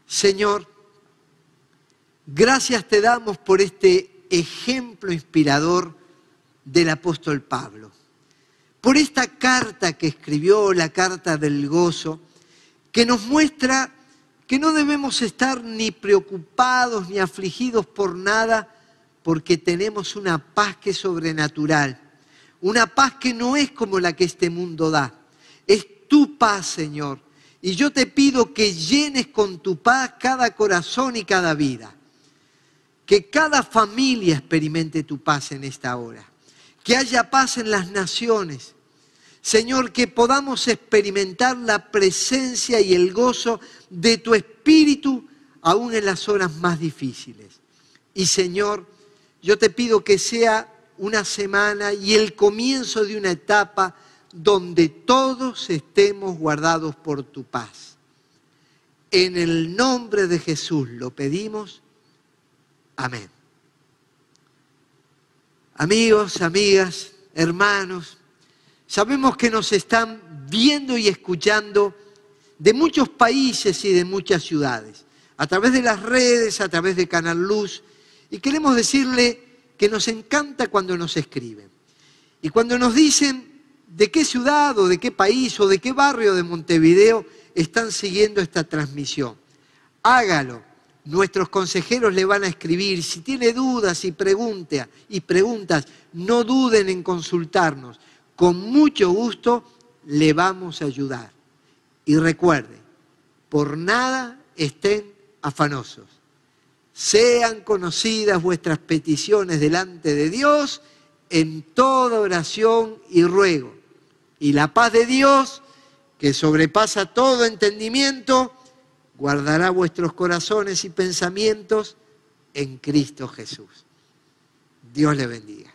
Señor, 0.08 0.68
gracias 2.26 2.88
te 2.88 3.02
damos 3.02 3.38
por 3.38 3.62
este 3.62 4.24
ejemplo 4.30 5.12
inspirador 5.12 5.96
del 6.66 6.90
apóstol 6.90 7.42
Pablo 7.42 7.92
por 8.82 8.98
esta 8.98 9.28
carta 9.28 9.94
que 9.94 10.08
escribió, 10.08 10.74
la 10.74 10.90
carta 10.90 11.38
del 11.38 11.68
gozo, 11.68 12.20
que 12.92 13.06
nos 13.06 13.22
muestra 13.26 13.94
que 14.48 14.58
no 14.58 14.74
debemos 14.74 15.22
estar 15.22 15.64
ni 15.64 15.92
preocupados 15.92 17.10
ni 17.10 17.20
afligidos 17.20 17.86
por 17.86 18.16
nada, 18.16 18.74
porque 19.22 19.58
tenemos 19.58 20.16
una 20.16 20.40
paz 20.40 20.78
que 20.78 20.92
es 20.92 20.98
sobrenatural, 20.98 22.00
una 22.62 22.88
paz 22.88 23.16
que 23.20 23.34
no 23.34 23.56
es 23.56 23.72
como 23.72 24.00
la 24.00 24.16
que 24.16 24.26
este 24.26 24.50
mundo 24.50 24.92
da, 24.92 25.14
es 25.66 26.08
tu 26.08 26.38
paz, 26.38 26.68
Señor. 26.68 27.20
Y 27.62 27.76
yo 27.76 27.92
te 27.92 28.06
pido 28.06 28.54
que 28.54 28.74
llenes 28.74 29.28
con 29.28 29.60
tu 29.60 29.78
paz 29.78 30.14
cada 30.20 30.56
corazón 30.56 31.16
y 31.16 31.26
cada 31.26 31.54
vida, 31.54 31.94
que 33.06 33.30
cada 33.30 33.64
familia 33.64 34.38
experimente 34.38 35.04
tu 35.04 35.20
paz 35.20 35.52
en 35.52 35.64
esta 35.64 35.96
hora 35.98 36.30
que 36.84 36.98
haya 36.98 37.30
paz 37.30 37.58
en 37.58 37.70
las 37.70 37.92
naciones. 37.92 38.74
Señor, 39.42 39.92
que 39.92 40.08
podamos 40.08 40.68
experimentar 40.68 41.56
la 41.58 41.92
presencia 41.92 42.82
y 42.82 42.96
el 42.96 43.14
gozo 43.14 43.60
de 43.92 44.18
tu 44.18 44.34
Espíritu 44.34 45.28
aún 45.62 45.94
en 45.94 46.06
las 46.06 46.28
horas 46.28 46.56
más 46.56 46.80
difíciles. 46.80 47.60
Y 48.16 48.26
Señor, 48.26 48.88
yo 49.42 49.58
te 49.58 49.70
pido 49.70 50.04
que 50.04 50.18
sea 50.18 50.68
una 51.00 51.26
semana 51.26 51.94
y 51.94 52.14
el 52.14 52.36
comienzo 52.36 53.04
de 53.04 53.18
una 53.18 53.32
etapa 53.32 53.96
donde 54.32 54.90
todos 54.90 55.70
estemos 55.70 56.38
guardados 56.38 56.96
por 56.96 57.24
tu 57.24 57.44
paz. 57.44 57.98
En 59.12 59.38
el 59.38 59.76
nombre 59.76 60.28
de 60.28 60.38
Jesús 60.38 60.88
lo 60.90 61.10
pedimos. 61.10 61.82
Amén. 62.96 63.30
Amigos, 65.76 66.42
amigas, 66.42 67.14
hermanos, 67.34 68.18
sabemos 68.86 69.38
que 69.38 69.50
nos 69.50 69.72
están 69.72 70.48
viendo 70.50 70.98
y 70.98 71.08
escuchando 71.08 71.96
de 72.58 72.74
muchos 72.74 73.08
países 73.08 73.84
y 73.86 73.94
de 73.94 74.04
muchas 74.04 74.44
ciudades, 74.44 75.06
a 75.38 75.48
través 75.48 75.72
de 75.72 75.82
las 75.82 76.02
redes, 76.04 76.60
a 76.60 76.68
través 76.68 76.98
de 76.98 77.08
Canal 77.08 77.42
Luz, 77.42 77.82
y 78.30 78.40
queremos 78.40 78.76
decirle 78.76 79.49
que 79.80 79.90
nos 79.90 80.08
encanta 80.08 80.68
cuando 80.68 80.96
nos 80.96 81.18
escriben. 81.18 81.70
Y 82.42 82.50
cuando 82.50 82.78
nos 82.78 82.94
dicen 82.94 83.64
de 83.88 84.12
qué 84.12 84.24
ciudad 84.24 84.78
o 84.78 84.88
de 84.88 85.00
qué 85.00 85.12
país 85.12 85.60
o 85.60 85.68
de 85.68 85.80
qué 85.80 85.94
barrio 85.94 86.36
de 86.36 86.44
Montevideo 86.44 87.26
están 87.56 87.92
siguiendo 87.92 88.42
esta 88.42 88.64
transmisión. 88.64 89.36
Hágalo 90.04 90.70
Nuestros 91.06 91.50
consejeros 91.50 92.14
le 92.14 92.24
van 92.24 92.44
a 92.44 92.48
escribir. 92.48 93.02
Si 93.02 93.22
tiene 93.22 93.52
dudas 93.52 94.06
y, 94.06 94.12
pregunta, 94.12 94.88
y 95.08 95.22
preguntas, 95.22 95.88
no 96.14 96.44
duden 96.44 96.88
en 96.88 97.02
consultarnos. 97.02 98.00
Con 98.36 98.60
mucho 98.70 99.10
gusto 99.10 99.64
le 100.06 100.34
vamos 100.34 100.84
a 100.84 100.86
ayudar. 100.86 101.32
Y 102.06 102.18
recuerde, 102.18 102.78
por 103.50 103.76
nada 103.76 104.40
estén 104.56 105.12
afanosos. 105.42 106.06
Sean 107.00 107.62
conocidas 107.62 108.44
vuestras 108.44 108.78
peticiones 108.78 109.62
delante 109.62 110.14
de 110.14 110.30
Dios 110.30 110.82
en 111.30 111.62
toda 111.62 112.20
oración 112.20 112.98
y 113.10 113.24
ruego. 113.24 113.74
Y 114.38 114.52
la 114.52 114.74
paz 114.74 114.92
de 114.92 115.06
Dios, 115.06 115.62
que 116.18 116.34
sobrepasa 116.34 117.06
todo 117.06 117.46
entendimiento, 117.46 118.54
guardará 119.18 119.70
vuestros 119.70 120.12
corazones 120.12 120.84
y 120.84 120.90
pensamientos 120.90 121.96
en 122.54 122.76
Cristo 122.80 123.30
Jesús. 123.30 123.86
Dios 124.94 125.16
le 125.16 125.26
bendiga. 125.26 125.74